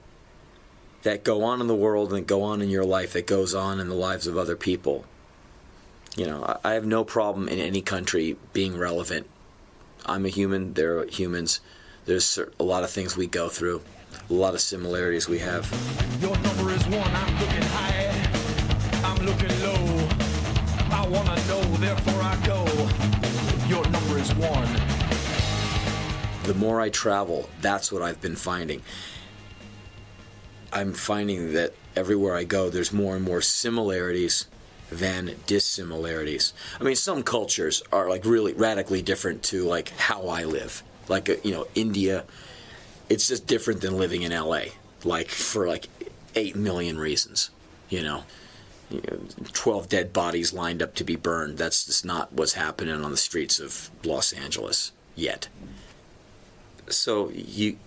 that 1.04 1.24
go 1.24 1.44
on 1.44 1.62
in 1.62 1.68
the 1.68 1.76
world 1.76 2.14
and 2.14 2.28
go 2.28 2.44
on 2.44 2.62
in 2.62 2.70
your 2.70 2.86
life 2.86 3.14
that 3.14 3.26
goes 3.26 3.56
on 3.56 3.80
in 3.80 3.90
the 3.90 3.96
lives 3.96 4.28
of 4.28 4.38
other 4.38 4.56
people. 4.56 5.06
You 6.16 6.26
know, 6.28 6.60
I 6.64 6.74
have 6.74 6.86
no 6.86 7.04
problem 7.04 7.48
in 7.48 7.60
any 7.60 7.82
country 7.82 8.38
being 8.54 8.78
relevant. 8.78 9.28
I'm 10.06 10.26
a 10.26 10.30
human, 10.30 10.74
they're 10.74 11.06
humans. 11.06 11.62
There's 12.06 12.38
a 12.60 12.64
lot 12.64 12.84
of 12.84 12.90
things 12.90 13.16
we 13.16 13.28
go 13.28 13.50
through, 13.50 13.82
a 14.30 14.34
lot 14.34 14.54
of 14.54 14.62
similarities 14.62 15.30
we 15.30 15.40
have. 15.40 15.72
Your 16.22 16.36
number 16.38 16.72
is 16.72 16.86
one, 16.88 17.16
I'm 17.16 17.40
looking 17.40 17.62
high, 17.62 18.12
I'm 19.04 19.26
looking 19.26 19.62
low. 19.64 20.08
I 20.92 21.08
wanna 21.08 21.36
know, 21.48 21.62
therefore 21.78 22.22
I 22.22 22.36
go. 22.46 22.66
Your 23.68 23.88
number 23.90 24.18
is 24.18 24.34
one. 24.36 24.91
The 26.44 26.54
more 26.56 26.82
I 26.82 26.90
travel, 26.90 27.50
that's 27.62 27.92
what 27.92 28.02
I've 28.02 28.22
been 28.22 28.36
finding. 28.36 28.82
I'm 30.74 30.94
finding 30.94 31.54
that 31.54 31.74
everywhere 31.96 32.36
I 32.36 32.46
go, 32.46 32.70
there's 32.70 32.92
more 32.92 33.16
and 33.16 33.24
more 33.24 33.42
similarities 33.42 34.48
than 34.92 35.36
dissimilarities. 35.46 36.54
I 36.80 36.84
mean, 36.84 36.96
some 36.96 37.24
cultures 37.24 37.82
are 37.92 38.10
like 38.10 38.26
really 38.26 38.54
radically 38.54 39.02
different 39.02 39.44
to 39.44 39.64
like 39.64 39.90
how 39.90 40.28
I 40.28 40.44
live. 40.44 40.84
Like, 41.08 41.30
uh, 41.30 41.36
you 41.44 41.52
know, 41.52 41.68
India, 41.76 42.26
it's 43.10 43.28
just 43.28 43.48
different 43.48 43.82
than 43.82 43.98
living 43.98 44.22
in 44.24 44.32
LA, 44.32 44.64
like 45.04 45.30
for 45.30 45.68
like 45.68 45.88
8 46.36 46.56
million 46.56 46.98
reasons. 46.98 47.52
You 47.90 48.04
know, 48.04 48.24
12 49.54 49.90
dead 49.90 50.14
bodies 50.14 50.54
lined 50.54 50.82
up 50.82 50.96
to 50.96 51.04
be 51.04 51.16
burned. 51.16 51.58
That's 51.58 51.86
just 51.86 52.06
not 52.06 52.34
what's 52.34 52.54
happening 52.54 53.04
on 53.04 53.12
the 53.12 53.18
streets 53.18 53.60
of 53.60 53.90
Los 54.04 54.34
Angeles 54.34 54.92
yet. 55.16 55.48
So 56.90 57.30
you 57.30 57.78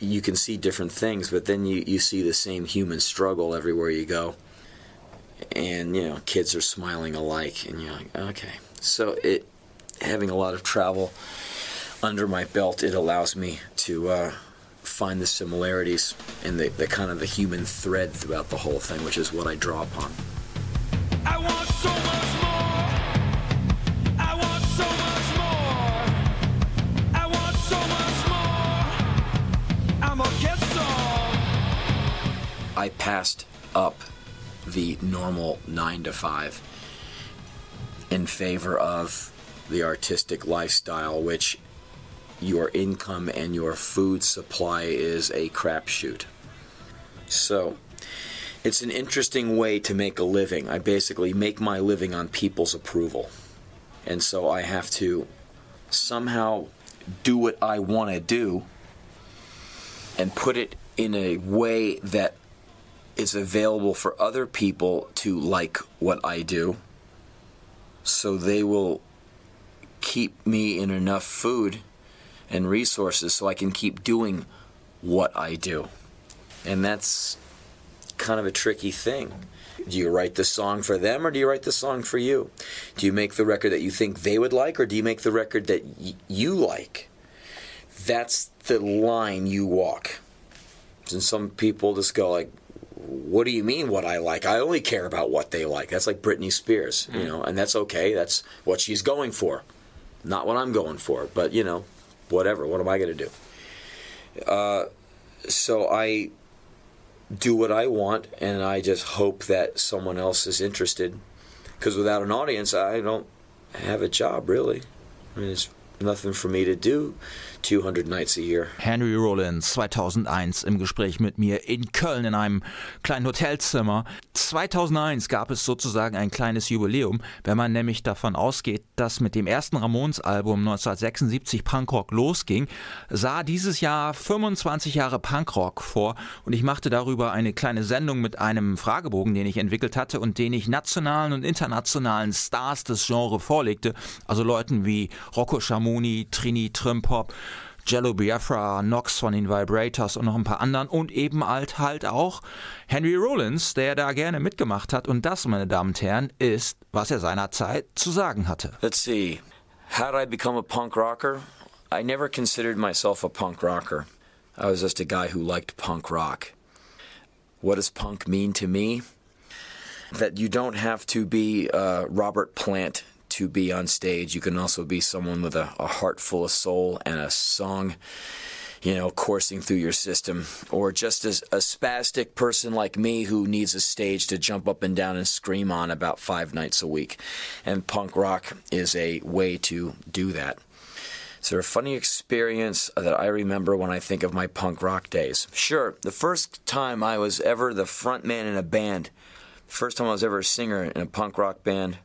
you 0.00 0.20
can 0.20 0.36
see 0.36 0.56
different 0.56 0.92
things, 0.92 1.30
but 1.30 1.46
then 1.46 1.66
you, 1.66 1.82
you 1.86 1.98
see 1.98 2.22
the 2.22 2.32
same 2.32 2.64
human 2.64 3.00
struggle 3.00 3.54
everywhere 3.54 3.90
you 3.90 4.06
go. 4.06 4.36
And 5.54 5.96
you 5.96 6.08
know, 6.08 6.18
kids 6.26 6.54
are 6.54 6.60
smiling 6.60 7.14
alike, 7.14 7.68
and 7.68 7.80
you're 7.80 7.92
like, 7.92 8.16
okay. 8.16 8.52
So 8.80 9.16
it 9.24 9.46
having 10.00 10.30
a 10.30 10.36
lot 10.36 10.54
of 10.54 10.62
travel 10.62 11.12
under 12.02 12.28
my 12.28 12.44
belt, 12.44 12.82
it 12.82 12.94
allows 12.94 13.34
me 13.34 13.60
to 13.76 14.08
uh, 14.08 14.32
find 14.82 15.20
the 15.20 15.26
similarities 15.26 16.14
and 16.44 16.58
the, 16.58 16.68
the 16.68 16.86
kind 16.86 17.10
of 17.10 17.18
the 17.18 17.26
human 17.26 17.64
thread 17.64 18.12
throughout 18.12 18.50
the 18.50 18.58
whole 18.58 18.78
thing, 18.78 19.04
which 19.04 19.18
is 19.18 19.32
what 19.32 19.46
I 19.46 19.54
draw 19.56 19.82
upon. 19.82 20.12
I 21.24 22.07
I 32.78 32.90
passed 32.90 33.44
up 33.74 34.00
the 34.64 34.98
normal 35.02 35.58
nine 35.66 36.04
to 36.04 36.12
five 36.12 36.62
in 38.08 38.24
favor 38.26 38.78
of 38.78 39.32
the 39.68 39.82
artistic 39.82 40.46
lifestyle, 40.46 41.20
which 41.20 41.58
your 42.40 42.70
income 42.72 43.28
and 43.34 43.52
your 43.52 43.72
food 43.72 44.22
supply 44.22 44.82
is 44.82 45.32
a 45.32 45.48
crapshoot. 45.48 46.26
So, 47.26 47.76
it's 48.62 48.80
an 48.80 48.92
interesting 48.92 49.56
way 49.56 49.80
to 49.80 49.92
make 49.92 50.20
a 50.20 50.24
living. 50.24 50.68
I 50.68 50.78
basically 50.78 51.32
make 51.32 51.60
my 51.60 51.80
living 51.80 52.14
on 52.14 52.28
people's 52.28 52.74
approval. 52.74 53.28
And 54.06 54.22
so 54.22 54.48
I 54.48 54.62
have 54.62 54.88
to 54.92 55.26
somehow 55.90 56.66
do 57.24 57.38
what 57.38 57.60
I 57.60 57.80
want 57.80 58.10
to 58.10 58.20
do 58.20 58.62
and 60.16 60.32
put 60.32 60.56
it 60.56 60.76
in 60.96 61.16
a 61.16 61.38
way 61.38 61.98
that 62.00 62.36
is 63.18 63.34
available 63.34 63.92
for 63.92 64.20
other 64.20 64.46
people 64.46 65.10
to 65.16 65.38
like 65.38 65.76
what 65.98 66.20
I 66.24 66.42
do 66.42 66.76
so 68.08 68.36
they 68.36 68.62
will 68.62 69.00
keep 70.00 70.46
me 70.46 70.78
in 70.78 70.90
enough 70.90 71.24
food 71.24 71.80
and 72.50 72.68
resources 72.68 73.34
so 73.34 73.48
I 73.48 73.54
can 73.54 73.70
keep 73.70 74.02
doing 74.02 74.46
what 75.02 75.36
I 75.36 75.54
do. 75.54 75.88
And 76.64 76.84
that's 76.84 77.36
kind 78.16 78.40
of 78.40 78.46
a 78.46 78.50
tricky 78.50 78.90
thing. 78.90 79.32
Do 79.86 79.96
you 79.96 80.10
write 80.10 80.34
the 80.34 80.44
song 80.44 80.82
for 80.82 80.98
them 80.98 81.26
or 81.26 81.30
do 81.30 81.38
you 81.38 81.48
write 81.48 81.62
the 81.62 81.72
song 81.72 82.02
for 82.02 82.18
you? 82.18 82.50
Do 82.96 83.06
you 83.06 83.12
make 83.12 83.34
the 83.34 83.44
record 83.44 83.70
that 83.70 83.80
you 83.80 83.90
think 83.90 84.22
they 84.22 84.38
would 84.38 84.52
like 84.52 84.80
or 84.80 84.86
do 84.86 84.96
you 84.96 85.02
make 85.02 85.22
the 85.22 85.32
record 85.32 85.66
that 85.66 85.84
y- 85.84 86.14
you 86.26 86.54
like? 86.54 87.08
That's 88.06 88.46
the 88.64 88.80
line 88.80 89.46
you 89.46 89.66
walk. 89.66 90.20
And 91.10 91.22
some 91.22 91.50
people 91.50 91.94
just 91.94 92.14
go 92.14 92.30
like, 92.30 92.52
what 92.98 93.44
do 93.44 93.52
you 93.52 93.62
mean 93.62 93.88
what 93.88 94.04
I 94.04 94.18
like? 94.18 94.44
I 94.44 94.58
only 94.58 94.80
care 94.80 95.06
about 95.06 95.30
what 95.30 95.50
they 95.52 95.64
like. 95.64 95.90
That's 95.90 96.06
like 96.06 96.20
Britney 96.20 96.52
Spears, 96.52 97.08
you 97.12 97.24
know, 97.24 97.42
and 97.42 97.56
that's 97.56 97.76
okay. 97.76 98.12
That's 98.12 98.42
what 98.64 98.80
she's 98.80 99.02
going 99.02 99.30
for. 99.30 99.62
Not 100.24 100.46
what 100.46 100.56
I'm 100.56 100.72
going 100.72 100.98
for, 100.98 101.28
but 101.32 101.52
you 101.52 101.62
know, 101.62 101.84
whatever. 102.28 102.66
What 102.66 102.80
am 102.80 102.88
I 102.88 102.98
going 102.98 103.16
to 103.16 103.24
do? 103.24 104.42
Uh, 104.50 104.86
so 105.48 105.88
I 105.88 106.30
do 107.36 107.54
what 107.54 107.70
I 107.70 107.86
want, 107.86 108.26
and 108.40 108.62
I 108.62 108.80
just 108.80 109.04
hope 109.04 109.44
that 109.44 109.78
someone 109.78 110.18
else 110.18 110.46
is 110.46 110.60
interested. 110.60 111.18
Because 111.78 111.96
without 111.96 112.22
an 112.22 112.32
audience, 112.32 112.74
I 112.74 113.00
don't 113.00 113.26
have 113.74 114.02
a 114.02 114.08
job, 114.08 114.48
really. 114.48 114.82
I 115.36 115.40
mean, 115.40 115.50
it's 115.50 115.68
nothing 116.00 116.32
for 116.32 116.48
me 116.48 116.64
to 116.64 116.74
do 116.74 117.14
200 117.62 118.06
nights 118.06 118.36
a 118.36 118.40
year. 118.40 118.66
Henry 118.78 119.14
Rollins 119.14 119.72
2001 119.72 120.64
im 120.64 120.78
Gespräch 120.78 121.20
mit 121.20 121.38
mir 121.38 121.68
in 121.68 121.92
Köln 121.92 122.24
in 122.24 122.34
einem 122.34 122.62
kleinen 123.02 123.26
Hotelzimmer. 123.26 124.04
2001 124.34 125.28
gab 125.28 125.50
es 125.50 125.64
sozusagen 125.64 126.16
ein 126.16 126.30
kleines 126.30 126.68
Jubiläum, 126.68 127.20
wenn 127.44 127.56
man 127.56 127.72
nämlich 127.72 128.02
davon 128.02 128.36
ausgeht, 128.36 128.84
dass 128.96 129.20
mit 129.20 129.34
dem 129.34 129.46
ersten 129.46 129.76
Ramones-Album 129.76 130.60
1976 130.60 131.64
Punkrock 131.64 132.12
losging, 132.12 132.68
sah 133.10 133.42
dieses 133.42 133.80
Jahr 133.80 134.14
25 134.14 134.94
Jahre 134.94 135.18
Punkrock 135.18 135.82
vor 135.82 136.14
und 136.44 136.52
ich 136.52 136.62
machte 136.62 136.90
darüber 136.90 137.32
eine 137.32 137.52
kleine 137.52 137.84
Sendung 137.84 138.20
mit 138.20 138.38
einem 138.38 138.76
Fragebogen, 138.76 139.34
den 139.34 139.46
ich 139.46 139.56
entwickelt 139.56 139.96
hatte 139.96 140.20
und 140.20 140.38
den 140.38 140.52
ich 140.52 140.68
nationalen 140.68 141.32
und 141.32 141.44
internationalen 141.44 142.32
Stars 142.32 142.84
des 142.84 143.06
Genres 143.06 143.42
vorlegte, 143.42 143.94
also 144.26 144.42
Leuten 144.42 144.84
wie 144.84 145.08
Rocco 145.36 145.60
Schamoni, 145.60 146.28
Trini 146.30 146.70
Trimpop, 146.70 147.34
Jello 147.88 148.12
Biafra, 148.12 148.82
Nox 148.82 149.18
von 149.18 149.32
den 149.32 149.48
Vibrators 149.48 150.18
und 150.18 150.26
noch 150.26 150.34
ein 150.34 150.44
paar 150.44 150.60
anderen 150.60 150.88
und 150.88 151.10
eben 151.10 151.42
halt 151.42 151.78
halt 151.78 152.04
auch 152.04 152.42
Henry 152.86 153.14
Rollins, 153.14 153.72
der 153.72 153.94
da 153.94 154.12
gerne 154.12 154.40
mitgemacht 154.40 154.92
hat 154.92 155.08
und 155.08 155.22
das, 155.24 155.46
meine 155.46 155.66
Damen 155.66 155.90
und 155.90 156.02
Herren, 156.02 156.30
ist, 156.38 156.76
was 156.92 157.10
er 157.10 157.18
seinerzeit 157.18 157.86
zu 157.94 158.10
sagen 158.10 158.46
hatte. 158.46 158.72
Let's 158.82 159.02
see. 159.02 159.40
How 159.98 160.12
did 160.12 160.20
I 160.20 160.26
become 160.26 160.58
a 160.58 160.62
punk 160.62 160.96
rocker? 160.96 161.40
I 161.90 162.02
never 162.02 162.28
considered 162.28 162.76
myself 162.76 163.24
a 163.24 163.30
punk 163.30 163.62
rocker. 163.62 164.06
I 164.58 164.66
was 164.66 164.82
just 164.82 165.00
a 165.00 165.06
guy 165.06 165.28
who 165.28 165.40
liked 165.40 165.78
punk 165.78 166.10
rock. 166.10 166.52
What 167.62 167.76
does 167.76 167.88
punk 167.88 168.28
mean 168.28 168.52
to 168.52 168.68
me? 168.68 169.00
That 170.12 170.38
you 170.38 170.50
don't 170.50 170.76
have 170.76 171.06
to 171.06 171.24
be 171.24 171.70
uh, 171.72 172.04
Robert 172.10 172.54
Plant 172.54 173.04
to 173.38 173.48
be 173.48 173.70
on 173.70 173.86
stage. 173.86 174.34
You 174.34 174.40
can 174.40 174.58
also 174.58 174.84
be 174.84 175.00
someone 175.00 175.42
with 175.42 175.54
a, 175.54 175.72
a 175.78 175.86
heart 175.86 176.18
full 176.18 176.44
of 176.44 176.50
soul 176.50 177.00
and 177.06 177.20
a 177.20 177.30
song, 177.30 177.94
you 178.82 178.96
know, 178.96 179.10
coursing 179.10 179.60
through 179.60 179.76
your 179.76 179.92
system. 179.92 180.44
Or 180.72 180.90
just 180.90 181.24
as 181.24 181.42
a 181.52 181.58
spastic 181.58 182.34
person 182.34 182.72
like 182.72 182.98
me 182.98 183.24
who 183.24 183.46
needs 183.46 183.76
a 183.76 183.80
stage 183.80 184.26
to 184.26 184.38
jump 184.38 184.66
up 184.66 184.82
and 184.82 184.96
down 184.96 185.16
and 185.16 185.28
scream 185.28 185.70
on 185.70 185.92
about 185.92 186.18
five 186.18 186.52
nights 186.52 186.82
a 186.82 186.88
week. 186.88 187.20
And 187.64 187.86
punk 187.86 188.16
rock 188.16 188.56
is 188.72 188.96
a 188.96 189.20
way 189.20 189.56
to 189.58 189.94
do 190.10 190.32
that. 190.32 190.58
Is 191.40 191.50
there 191.50 191.60
a 191.60 191.62
funny 191.62 191.94
experience 191.94 192.90
that 192.96 193.20
I 193.20 193.26
remember 193.26 193.76
when 193.76 193.92
I 193.92 194.00
think 194.00 194.24
of 194.24 194.34
my 194.34 194.48
punk 194.48 194.82
rock 194.82 195.08
days? 195.10 195.46
Sure, 195.52 195.96
the 196.02 196.10
first 196.10 196.66
time 196.66 197.04
I 197.04 197.18
was 197.18 197.40
ever 197.42 197.72
the 197.72 197.86
front 197.86 198.24
man 198.24 198.46
in 198.46 198.56
a 198.56 198.64
band, 198.64 199.10
first 199.68 199.96
time 199.96 200.08
I 200.08 200.10
was 200.10 200.24
ever 200.24 200.40
a 200.40 200.44
singer 200.44 200.82
in 200.82 201.00
a 201.00 201.06
punk 201.06 201.38
rock 201.38 201.62
band, 201.62 201.98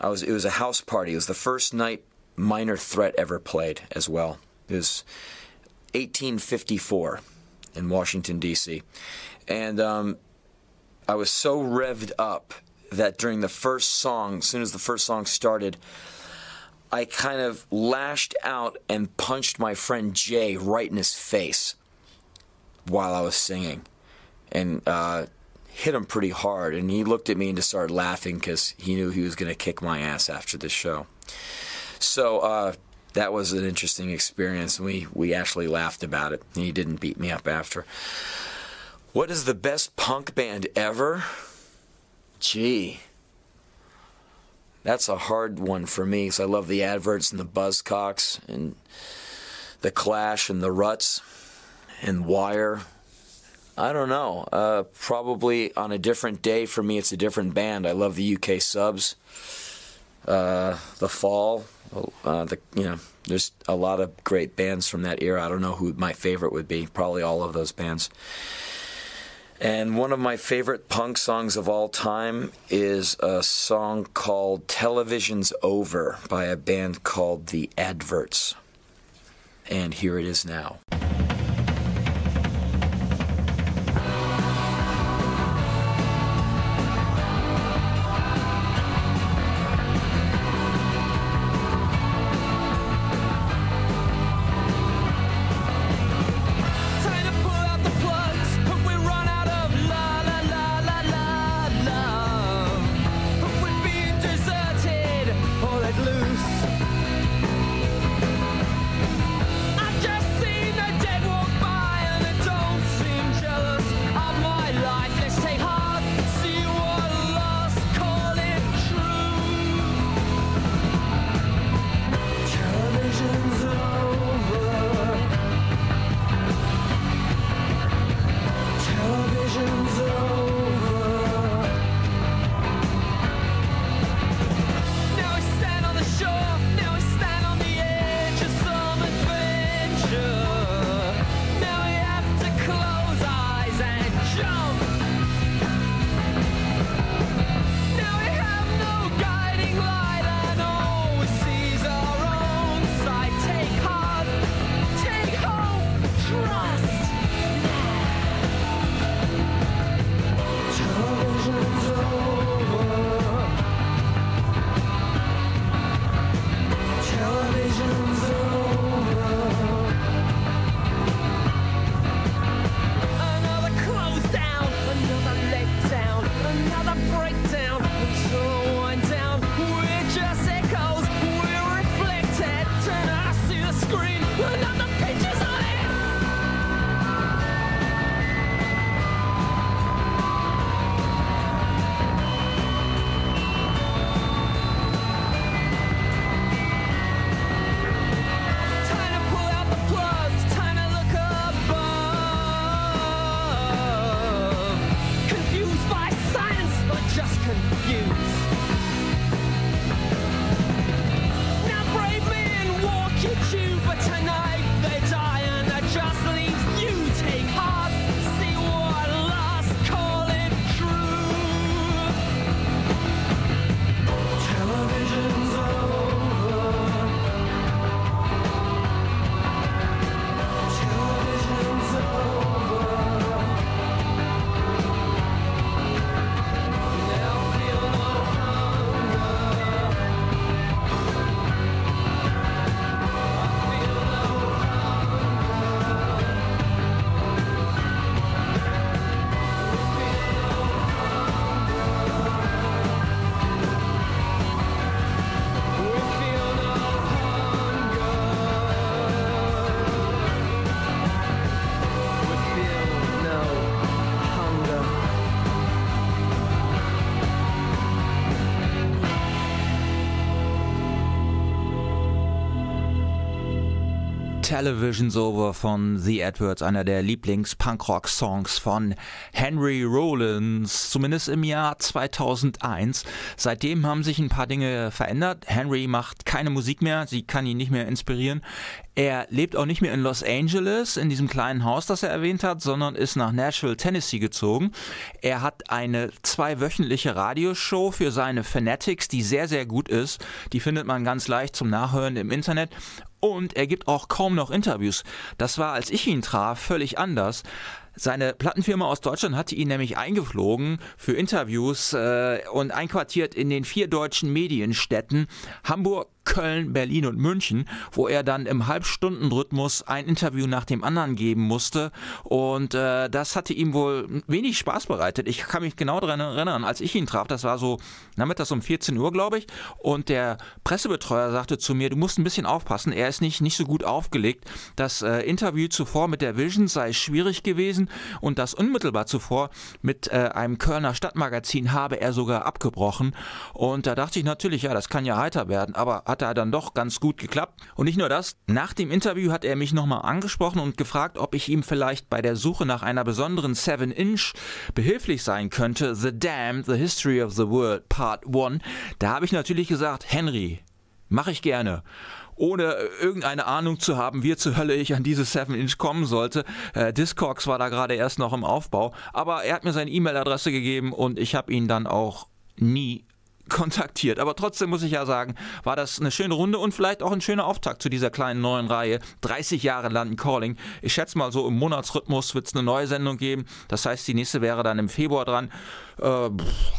I 0.00 0.08
was 0.08 0.22
it 0.22 0.32
was 0.32 0.44
a 0.44 0.50
house 0.50 0.80
party. 0.80 1.12
It 1.12 1.16
was 1.16 1.26
the 1.26 1.34
first 1.34 1.74
night 1.74 2.02
Minor 2.36 2.76
Threat 2.76 3.14
ever 3.18 3.38
played 3.38 3.82
as 3.92 4.08
well. 4.08 4.38
It 4.68 4.74
was 4.74 5.04
1854 5.94 7.20
in 7.74 7.88
Washington, 7.88 8.38
D.C. 8.38 8.82
And 9.46 9.78
um, 9.78 10.16
I 11.08 11.14
was 11.14 11.30
so 11.30 11.60
revved 11.60 12.12
up 12.18 12.54
that 12.90 13.18
during 13.18 13.40
the 13.40 13.48
first 13.48 13.90
song, 13.90 14.38
as 14.38 14.46
soon 14.46 14.62
as 14.62 14.72
the 14.72 14.78
first 14.78 15.04
song 15.04 15.26
started, 15.26 15.76
I 16.90 17.04
kind 17.04 17.40
of 17.40 17.66
lashed 17.70 18.34
out 18.42 18.78
and 18.88 19.16
punched 19.16 19.58
my 19.58 19.74
friend 19.74 20.14
Jay 20.14 20.56
right 20.56 20.90
in 20.90 20.96
his 20.96 21.14
face 21.14 21.76
while 22.88 23.14
I 23.14 23.20
was 23.20 23.36
singing. 23.36 23.82
And 24.50 24.82
uh, 24.86 25.26
hit 25.80 25.94
him 25.94 26.04
pretty 26.04 26.30
hard. 26.30 26.74
And 26.74 26.90
he 26.90 27.04
looked 27.04 27.30
at 27.30 27.38
me 27.38 27.48
and 27.48 27.56
just 27.56 27.70
started 27.70 27.92
laughing 27.92 28.36
because 28.36 28.74
he 28.76 28.94
knew 28.94 29.10
he 29.10 29.22
was 29.22 29.34
going 29.34 29.50
to 29.50 29.56
kick 29.56 29.80
my 29.80 30.00
ass 30.00 30.28
after 30.28 30.58
the 30.58 30.68
show. 30.68 31.06
So 31.98 32.40
uh, 32.40 32.74
that 33.14 33.32
was 33.32 33.52
an 33.52 33.64
interesting 33.64 34.10
experience. 34.10 34.78
We 34.78 35.06
we 35.12 35.32
actually 35.32 35.68
laughed 35.68 36.02
about 36.02 36.32
it. 36.32 36.42
And 36.54 36.64
he 36.64 36.72
didn't 36.72 37.00
beat 37.00 37.18
me 37.18 37.30
up 37.30 37.48
after. 37.48 37.86
What 39.12 39.30
is 39.30 39.44
the 39.44 39.54
best 39.54 39.96
punk 39.96 40.34
band 40.34 40.68
ever? 40.76 41.24
Gee. 42.38 43.00
That's 44.82 45.08
a 45.08 45.16
hard 45.16 45.58
one 45.58 45.86
for 45.86 46.06
me 46.06 46.26
because 46.26 46.40
I 46.40 46.44
love 46.44 46.68
the 46.68 46.82
adverts 46.82 47.30
and 47.30 47.40
the 47.40 47.44
Buzzcocks 47.44 48.46
and 48.48 48.76
the 49.80 49.90
Clash 49.90 50.48
and 50.48 50.62
the 50.62 50.72
Ruts 50.72 51.22
and 52.02 52.26
Wire. 52.26 52.82
I 53.80 53.94
don't 53.94 54.10
know. 54.10 54.46
Uh, 54.52 54.82
probably 54.92 55.74
on 55.74 55.90
a 55.90 55.96
different 55.96 56.42
day 56.42 56.66
for 56.66 56.82
me, 56.82 56.98
it's 56.98 57.12
a 57.12 57.16
different 57.16 57.54
band. 57.54 57.86
I 57.86 57.92
love 57.92 58.14
the 58.14 58.36
UK 58.36 58.60
subs, 58.60 59.16
uh, 60.28 60.78
the 60.98 61.08
Fall. 61.08 61.64
Uh, 62.22 62.44
the 62.44 62.58
you 62.74 62.84
know, 62.84 62.98
there's 63.24 63.52
a 63.66 63.74
lot 63.74 64.00
of 64.00 64.22
great 64.22 64.54
bands 64.54 64.86
from 64.86 65.00
that 65.02 65.22
era. 65.22 65.42
I 65.42 65.48
don't 65.48 65.62
know 65.62 65.76
who 65.76 65.94
my 65.94 66.12
favorite 66.12 66.52
would 66.52 66.68
be. 66.68 66.88
Probably 66.92 67.22
all 67.22 67.42
of 67.42 67.54
those 67.54 67.72
bands. 67.72 68.10
And 69.62 69.96
one 69.96 70.12
of 70.12 70.18
my 70.18 70.36
favorite 70.36 70.90
punk 70.90 71.16
songs 71.16 71.56
of 71.56 71.66
all 71.66 71.88
time 71.88 72.52
is 72.68 73.16
a 73.20 73.42
song 73.42 74.06
called 74.12 74.68
Television's 74.68 75.54
Over 75.62 76.18
by 76.28 76.44
a 76.44 76.56
band 76.56 77.02
called 77.02 77.46
The 77.46 77.70
Adverts. 77.78 78.54
And 79.70 79.94
here 79.94 80.18
it 80.18 80.26
is 80.26 80.44
now. 80.44 80.80
Television's 274.50 275.16
Over 275.16 275.54
von 275.54 275.96
The 276.00 276.22
Edwards, 276.22 276.60
einer 276.60 276.82
der 276.82 277.02
Lieblings-Punkrock-Songs 277.02 278.58
von 278.58 278.96
Henry 279.32 279.84
Rollins, 279.84 280.90
zumindest 280.90 281.28
im 281.28 281.44
Jahr 281.44 281.78
2001. 281.78 283.04
Seitdem 283.36 283.86
haben 283.86 284.02
sich 284.02 284.18
ein 284.18 284.28
paar 284.28 284.48
Dinge 284.48 284.90
verändert. 284.90 285.44
Henry 285.46 285.86
macht 285.86 286.26
keine 286.26 286.50
Musik 286.50 286.82
mehr, 286.82 287.06
sie 287.06 287.22
kann 287.22 287.46
ihn 287.46 287.58
nicht 287.58 287.70
mehr 287.70 287.86
inspirieren. 287.86 288.42
Er 289.00 289.26
lebt 289.30 289.56
auch 289.56 289.64
nicht 289.64 289.80
mehr 289.80 289.94
in 289.94 290.02
Los 290.02 290.22
Angeles, 290.22 290.98
in 290.98 291.08
diesem 291.08 291.26
kleinen 291.26 291.64
Haus, 291.64 291.86
das 291.86 292.02
er 292.02 292.10
erwähnt 292.10 292.44
hat, 292.44 292.60
sondern 292.60 292.96
ist 292.96 293.16
nach 293.16 293.32
Nashville, 293.32 293.78
Tennessee 293.78 294.18
gezogen. 294.18 294.72
Er 295.22 295.40
hat 295.40 295.70
eine 295.70 296.10
zweiwöchentliche 296.20 297.16
Radioshow 297.16 297.92
für 297.92 298.10
seine 298.10 298.44
Fanatics, 298.44 299.08
die 299.08 299.22
sehr, 299.22 299.48
sehr 299.48 299.64
gut 299.64 299.88
ist. 299.88 300.22
Die 300.52 300.60
findet 300.60 300.86
man 300.86 301.02
ganz 301.02 301.28
leicht 301.28 301.56
zum 301.56 301.70
Nachhören 301.70 302.16
im 302.16 302.30
Internet. 302.30 302.68
und 303.20 303.56
er 303.56 303.66
gibt 303.66 303.88
auch 303.88 304.08
kaum 304.08 304.34
noch 304.34 304.50
Interviews. 304.50 305.02
Das 305.38 305.56
war, 305.56 305.72
als 305.72 305.90
ich 305.90 306.06
ihn 306.06 306.20
traf, 306.20 306.58
völlig 306.58 306.98
anders. 306.98 307.42
Seine 307.96 308.32
Plattenfirma 308.32 308.86
aus 308.86 309.00
Deutschland 309.00 309.36
hatte 309.36 309.54
ihn 309.54 309.68
nämlich 309.68 309.98
eingeflogen 309.98 310.78
für 310.96 311.12
Interviews 311.12 311.92
äh, 311.92 312.40
und 312.52 312.70
einquartiert 312.70 313.34
in 313.34 313.50
den 313.50 313.64
vier 313.64 313.88
deutschen 313.88 314.32
Medienstädten 314.32 315.26
Hamburg, 315.64 316.08
Köln, 316.24 316.72
Berlin 316.72 317.06
und 317.06 317.18
München, 317.18 317.68
wo 317.92 318.06
er 318.06 318.22
dann 318.22 318.46
im 318.46 318.66
Halbstundenrhythmus 318.66 319.82
ein 319.82 320.06
Interview 320.06 320.46
nach 320.46 320.64
dem 320.64 320.84
anderen 320.84 321.16
geben 321.16 321.42
musste. 321.42 321.90
Und 322.24 322.74
äh, 322.74 323.08
das 323.08 323.36
hatte 323.36 323.52
ihm 323.52 323.72
wohl 323.72 324.22
wenig 324.26 324.58
Spaß 324.58 324.86
bereitet. 324.86 325.28
Ich 325.28 325.38
kann 325.38 325.62
mich 325.62 325.76
genau 325.76 325.98
daran 326.00 326.20
erinnern, 326.20 326.64
als 326.64 326.80
ich 326.80 326.94
ihn 326.94 327.06
traf, 327.06 327.26
das 327.26 327.44
war 327.44 327.58
so 327.58 327.78
nachmittags 328.16 328.50
um 328.52 328.62
14 328.62 328.96
Uhr, 328.96 329.12
glaube 329.12 329.38
ich. 329.38 329.46
Und 329.78 330.08
der 330.08 330.38
Pressebetreuer 330.62 331.32
sagte 331.32 331.58
zu 331.58 331.74
mir, 331.74 331.90
du 331.90 331.96
musst 331.96 332.18
ein 332.18 332.24
bisschen 332.24 332.46
aufpassen, 332.46 332.92
er 332.92 333.08
ist 333.08 333.20
nicht, 333.20 333.40
nicht 333.40 333.56
so 333.56 333.64
gut 333.64 333.84
aufgelegt. 333.84 334.44
Das 334.76 335.02
äh, 335.02 335.20
Interview 335.22 335.68
zuvor 335.68 336.08
mit 336.08 336.22
der 336.22 336.36
Vision 336.36 336.68
sei 336.68 336.92
schwierig 336.92 337.42
gewesen 337.42 337.90
und 338.20 338.38
das 338.38 338.54
unmittelbar 338.54 339.06
zuvor 339.06 339.50
mit 339.82 340.08
äh, 340.08 340.30
einem 340.34 340.58
Kölner 340.58 340.94
Stadtmagazin 340.94 341.72
habe 341.72 342.00
er 342.00 342.12
sogar 342.12 342.46
abgebrochen. 342.46 343.16
Und 343.52 343.86
da 343.86 343.94
dachte 343.94 344.18
ich 344.18 344.24
natürlich, 344.24 344.62
ja, 344.62 344.74
das 344.74 344.88
kann 344.88 345.04
ja 345.04 345.16
heiter 345.16 345.48
werden, 345.48 345.74
aber 345.74 346.04
hat 346.06 346.19
er 346.20 346.34
dann 346.34 346.52
doch 346.52 346.74
ganz 346.74 347.00
gut 347.00 347.18
geklappt. 347.18 347.60
Und 347.74 347.86
nicht 347.86 347.98
nur 347.98 348.08
das, 348.08 348.36
nach 348.46 348.72
dem 348.72 348.90
Interview 348.90 349.32
hat 349.32 349.44
er 349.44 349.56
mich 349.56 349.72
nochmal 349.72 350.02
angesprochen 350.02 350.60
und 350.60 350.76
gefragt, 350.76 351.18
ob 351.18 351.34
ich 351.34 351.48
ihm 351.48 351.62
vielleicht 351.62 352.10
bei 352.10 352.22
der 352.22 352.36
Suche 352.36 352.66
nach 352.66 352.82
einer 352.82 353.04
besonderen 353.04 353.54
7-Inch 353.54 354.32
behilflich 354.74 355.22
sein 355.22 355.50
könnte. 355.50 355.94
The 355.94 356.18
Dam, 356.18 356.62
The 356.64 356.76
History 356.76 357.22
of 357.22 357.32
the 357.32 357.48
World, 357.48 357.88
Part 357.88 358.24
1. 358.26 358.62
Da 358.98 359.10
habe 359.10 359.24
ich 359.24 359.32
natürlich 359.32 359.68
gesagt, 359.68 360.04
Henry, 360.06 360.60
mache 361.08 361.30
ich 361.30 361.42
gerne 361.42 361.82
ohne 362.40 362.74
irgendeine 363.00 363.46
Ahnung 363.46 363.78
zu 363.78 363.98
haben, 363.98 364.22
wie 364.22 364.34
zur 364.34 364.56
Hölle 364.56 364.74
ich 364.74 364.94
an 364.94 365.02
diese 365.02 365.22
7-Inch 365.22 365.76
kommen 365.76 366.06
sollte. 366.06 366.44
Äh, 366.72 366.92
Discogs 366.92 367.46
war 367.46 367.58
da 367.58 367.68
gerade 367.68 367.94
erst 367.94 368.18
noch 368.18 368.32
im 368.32 368.44
Aufbau, 368.44 368.94
aber 369.12 369.44
er 369.44 369.54
hat 369.54 369.64
mir 369.64 369.74
seine 369.74 369.90
E-Mail-Adresse 369.90 370.50
gegeben 370.50 370.94
und 370.94 371.18
ich 371.18 371.34
habe 371.34 371.52
ihn 371.52 371.68
dann 371.68 371.86
auch 371.86 372.28
nie 372.56 373.04
kontaktiert. 373.50 374.18
Aber 374.18 374.34
trotzdem 374.34 374.70
muss 374.70 374.82
ich 374.82 374.92
ja 374.92 375.04
sagen, 375.04 375.34
war 375.64 375.76
das 375.76 376.00
eine 376.00 376.10
schöne 376.10 376.34
Runde 376.34 376.58
und 376.58 376.72
vielleicht 376.72 377.02
auch 377.02 377.12
ein 377.12 377.20
schöner 377.20 377.46
Auftakt 377.46 377.82
zu 377.82 377.88
dieser 377.88 378.10
kleinen 378.10 378.40
neuen 378.40 378.68
Reihe. 378.68 379.00
30 379.20 379.62
Jahre 379.62 379.88
London 379.88 380.16
Calling. 380.16 380.56
Ich 380.82 380.94
schätze 380.94 381.18
mal 381.18 381.32
so 381.32 381.46
im 381.46 381.58
Monatsrhythmus 381.58 382.34
wird 382.34 382.46
es 382.46 382.54
eine 382.54 382.62
neue 382.62 382.86
Sendung 382.86 383.18
geben. 383.18 383.44
Das 383.68 383.84
heißt, 383.84 384.06
die 384.08 384.14
nächste 384.14 384.40
wäre 384.40 384.62
dann 384.62 384.78
im 384.78 384.88
Februar 384.88 385.24
dran. 385.24 385.50
Äh, 386.00 386.30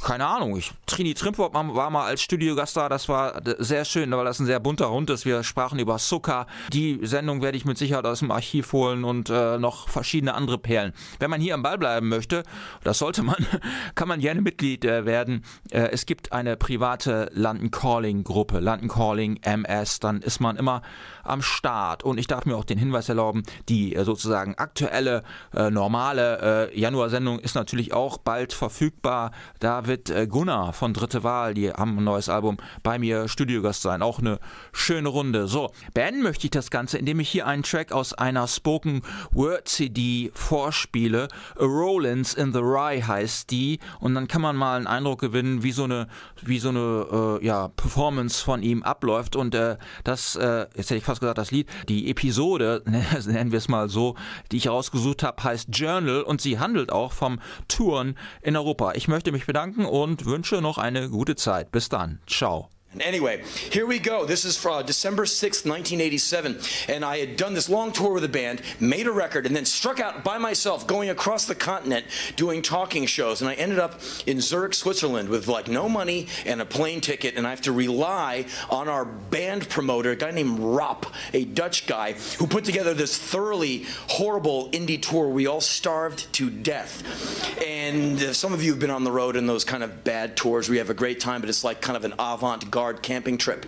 keine 0.03 0.25
Ahnung. 0.25 0.57
Ich, 0.57 0.71
Trini 0.87 1.13
Trimpop 1.13 1.53
war 1.53 1.89
mal 1.89 2.05
als 2.05 2.21
Studiogast 2.21 2.75
da. 2.75 2.89
Das 2.89 3.07
war 3.07 3.41
sehr 3.59 3.85
schön, 3.85 4.11
weil 4.11 4.25
das 4.25 4.39
ein 4.39 4.45
sehr 4.45 4.59
bunter 4.59 4.89
Hund 4.89 5.09
ist. 5.09 5.25
Wir 5.25 5.43
sprachen 5.43 5.77
über 5.77 5.97
Zucker. 5.97 6.47
Die 6.73 6.99
Sendung 7.03 7.41
werde 7.41 7.57
ich 7.57 7.65
mit 7.65 7.77
Sicherheit 7.77 8.05
aus 8.05 8.19
dem 8.19 8.31
Archiv 8.31 8.73
holen 8.73 9.03
und 9.03 9.29
äh, 9.29 9.59
noch 9.59 9.89
verschiedene 9.89 10.33
andere 10.33 10.57
Perlen. 10.57 10.93
Wenn 11.19 11.29
man 11.29 11.39
hier 11.39 11.53
am 11.53 11.61
Ball 11.61 11.77
bleiben 11.77 12.09
möchte, 12.09 12.43
das 12.83 12.97
sollte 12.97 13.21
man, 13.21 13.35
kann 13.95 14.07
man 14.07 14.19
gerne 14.19 14.41
Mitglied 14.41 14.85
äh, 14.85 15.05
werden. 15.05 15.45
Äh, 15.69 15.89
es 15.91 16.05
gibt 16.05 16.31
eine 16.31 16.57
private 16.57 17.29
London 17.33 17.69
Calling 17.69 18.23
Gruppe, 18.23 18.59
London 18.59 18.89
Calling 18.89 19.37
MS. 19.43 19.99
Dann 19.99 20.21
ist 20.21 20.39
man 20.39 20.57
immer 20.57 20.81
am 21.23 21.43
Start. 21.43 22.03
Und 22.03 22.17
ich 22.17 22.25
darf 22.25 22.45
mir 22.45 22.57
auch 22.57 22.65
den 22.65 22.79
Hinweis 22.79 23.07
erlauben, 23.07 23.43
die 23.69 23.95
äh, 23.95 24.03
sozusagen 24.03 24.55
aktuelle, 24.55 25.23
äh, 25.53 25.69
normale 25.69 26.71
Januar-Sendung 26.73 27.39
ist 27.39 27.55
natürlich 27.55 27.93
auch 27.93 28.17
bald 28.17 28.53
verfügbar 28.53 29.10
war 29.11 29.31
David 29.59 30.09
äh, 30.09 30.25
Gunnar 30.25 30.71
von 30.71 30.93
Dritte 30.93 31.21
Wahl. 31.21 31.53
Die 31.53 31.69
haben 31.69 31.97
ein 31.97 32.05
neues 32.05 32.29
Album 32.29 32.55
bei 32.81 32.97
mir 32.97 33.27
Studiogast 33.27 33.81
sein. 33.81 34.01
Auch 34.01 34.19
eine 34.19 34.39
schöne 34.71 35.09
Runde. 35.09 35.47
So, 35.47 35.71
beenden 35.93 36.23
möchte 36.23 36.47
ich 36.47 36.51
das 36.51 36.71
Ganze, 36.71 36.97
indem 36.97 37.19
ich 37.19 37.27
hier 37.27 37.45
einen 37.45 37.63
Track 37.63 37.91
aus 37.91 38.13
einer 38.13 38.47
Spoken 38.47 39.01
Word 39.33 39.67
CD 39.67 40.31
vorspiele. 40.33 41.27
A 41.59 41.65
Rollins 41.65 42.33
in 42.33 42.53
the 42.53 42.59
Rye 42.59 43.05
heißt 43.05 43.51
die. 43.51 43.79
Und 43.99 44.15
dann 44.15 44.29
kann 44.29 44.41
man 44.41 44.55
mal 44.55 44.77
einen 44.77 44.87
Eindruck 44.87 45.19
gewinnen, 45.19 45.61
wie 45.61 45.73
so 45.73 45.83
eine, 45.83 46.07
wie 46.41 46.59
so 46.59 46.69
eine 46.69 47.39
äh, 47.41 47.45
ja, 47.45 47.67
Performance 47.67 48.41
von 48.41 48.63
ihm 48.63 48.81
abläuft. 48.81 49.35
Und 49.35 49.53
äh, 49.55 49.75
das, 50.05 50.37
äh, 50.37 50.67
jetzt 50.77 50.89
hätte 50.89 50.95
ich 50.95 51.03
fast 51.03 51.19
gesagt, 51.19 51.37
das 51.37 51.51
Lied, 51.51 51.67
die 51.89 52.09
Episode, 52.09 52.81
nennen 53.25 53.51
wir 53.51 53.57
es 53.57 53.67
mal 53.67 53.89
so, 53.89 54.15
die 54.53 54.57
ich 54.57 54.69
rausgesucht 54.69 55.23
habe, 55.23 55.43
heißt 55.43 55.67
Journal 55.73 56.21
und 56.21 56.39
sie 56.39 56.59
handelt 56.59 56.93
auch 56.93 57.11
vom 57.11 57.41
Touren 57.67 58.15
in 58.41 58.55
Europa. 58.55 58.93
Ich 59.00 59.00
möchte 59.07 59.31
mich 59.31 59.45
bedanken 59.45 59.85
und 59.85 60.25
wünsche 60.25 60.61
noch 60.61 60.77
eine 60.77 61.09
gute 61.09 61.35
Zeit. 61.35 61.71
Bis 61.71 61.89
dann. 61.89 62.19
Ciao. 62.27 62.69
Anyway, 62.99 63.41
here 63.71 63.85
we 63.85 63.99
go. 63.99 64.25
This 64.25 64.43
is 64.43 64.57
from 64.57 64.73
uh, 64.73 64.81
December 64.81 65.23
6th, 65.23 65.65
1987. 65.65 66.59
And 66.89 67.05
I 67.05 67.19
had 67.19 67.37
done 67.37 67.53
this 67.53 67.69
long 67.69 67.93
tour 67.93 68.11
with 68.11 68.25
a 68.25 68.29
band, 68.29 68.61
made 68.81 69.07
a 69.07 69.13
record, 69.13 69.45
and 69.45 69.55
then 69.55 69.63
struck 69.63 70.01
out 70.01 70.25
by 70.25 70.37
myself 70.37 70.85
going 70.87 71.09
across 71.09 71.45
the 71.45 71.55
continent 71.55 72.05
doing 72.35 72.61
talking 72.61 73.05
shows. 73.05 73.39
And 73.39 73.49
I 73.49 73.53
ended 73.53 73.79
up 73.79 74.01
in 74.27 74.41
Zurich, 74.41 74.73
Switzerland 74.73 75.29
with 75.29 75.47
like 75.47 75.69
no 75.69 75.87
money 75.87 76.27
and 76.45 76.61
a 76.61 76.65
plane 76.65 76.99
ticket. 76.99 77.37
And 77.37 77.47
I 77.47 77.51
have 77.51 77.61
to 77.61 77.71
rely 77.71 78.45
on 78.69 78.89
our 78.89 79.05
band 79.05 79.69
promoter, 79.69 80.11
a 80.11 80.15
guy 80.17 80.31
named 80.31 80.59
Rop, 80.59 81.05
a 81.33 81.45
Dutch 81.45 81.87
guy, 81.87 82.11
who 82.39 82.45
put 82.45 82.65
together 82.65 82.93
this 82.93 83.17
thoroughly 83.17 83.85
horrible 84.09 84.69
indie 84.71 85.01
tour. 85.01 85.29
We 85.29 85.47
all 85.47 85.61
starved 85.61 86.31
to 86.33 86.49
death. 86.49 87.57
And 87.65 88.21
uh, 88.21 88.33
some 88.33 88.51
of 88.51 88.61
you 88.61 88.71
have 88.71 88.81
been 88.81 88.91
on 88.91 89.05
the 89.05 89.13
road 89.13 89.37
in 89.37 89.47
those 89.47 89.63
kind 89.63 89.81
of 89.81 90.03
bad 90.03 90.35
tours 90.35 90.67
We 90.67 90.77
have 90.79 90.89
a 90.89 90.93
great 90.93 91.21
time, 91.21 91.39
but 91.39 91.49
it's 91.49 91.63
like 91.63 91.79
kind 91.79 91.95
of 91.95 92.03
an 92.03 92.15
avant 92.19 92.69
garde 92.69 92.80
camping 92.93 93.37
trip 93.37 93.65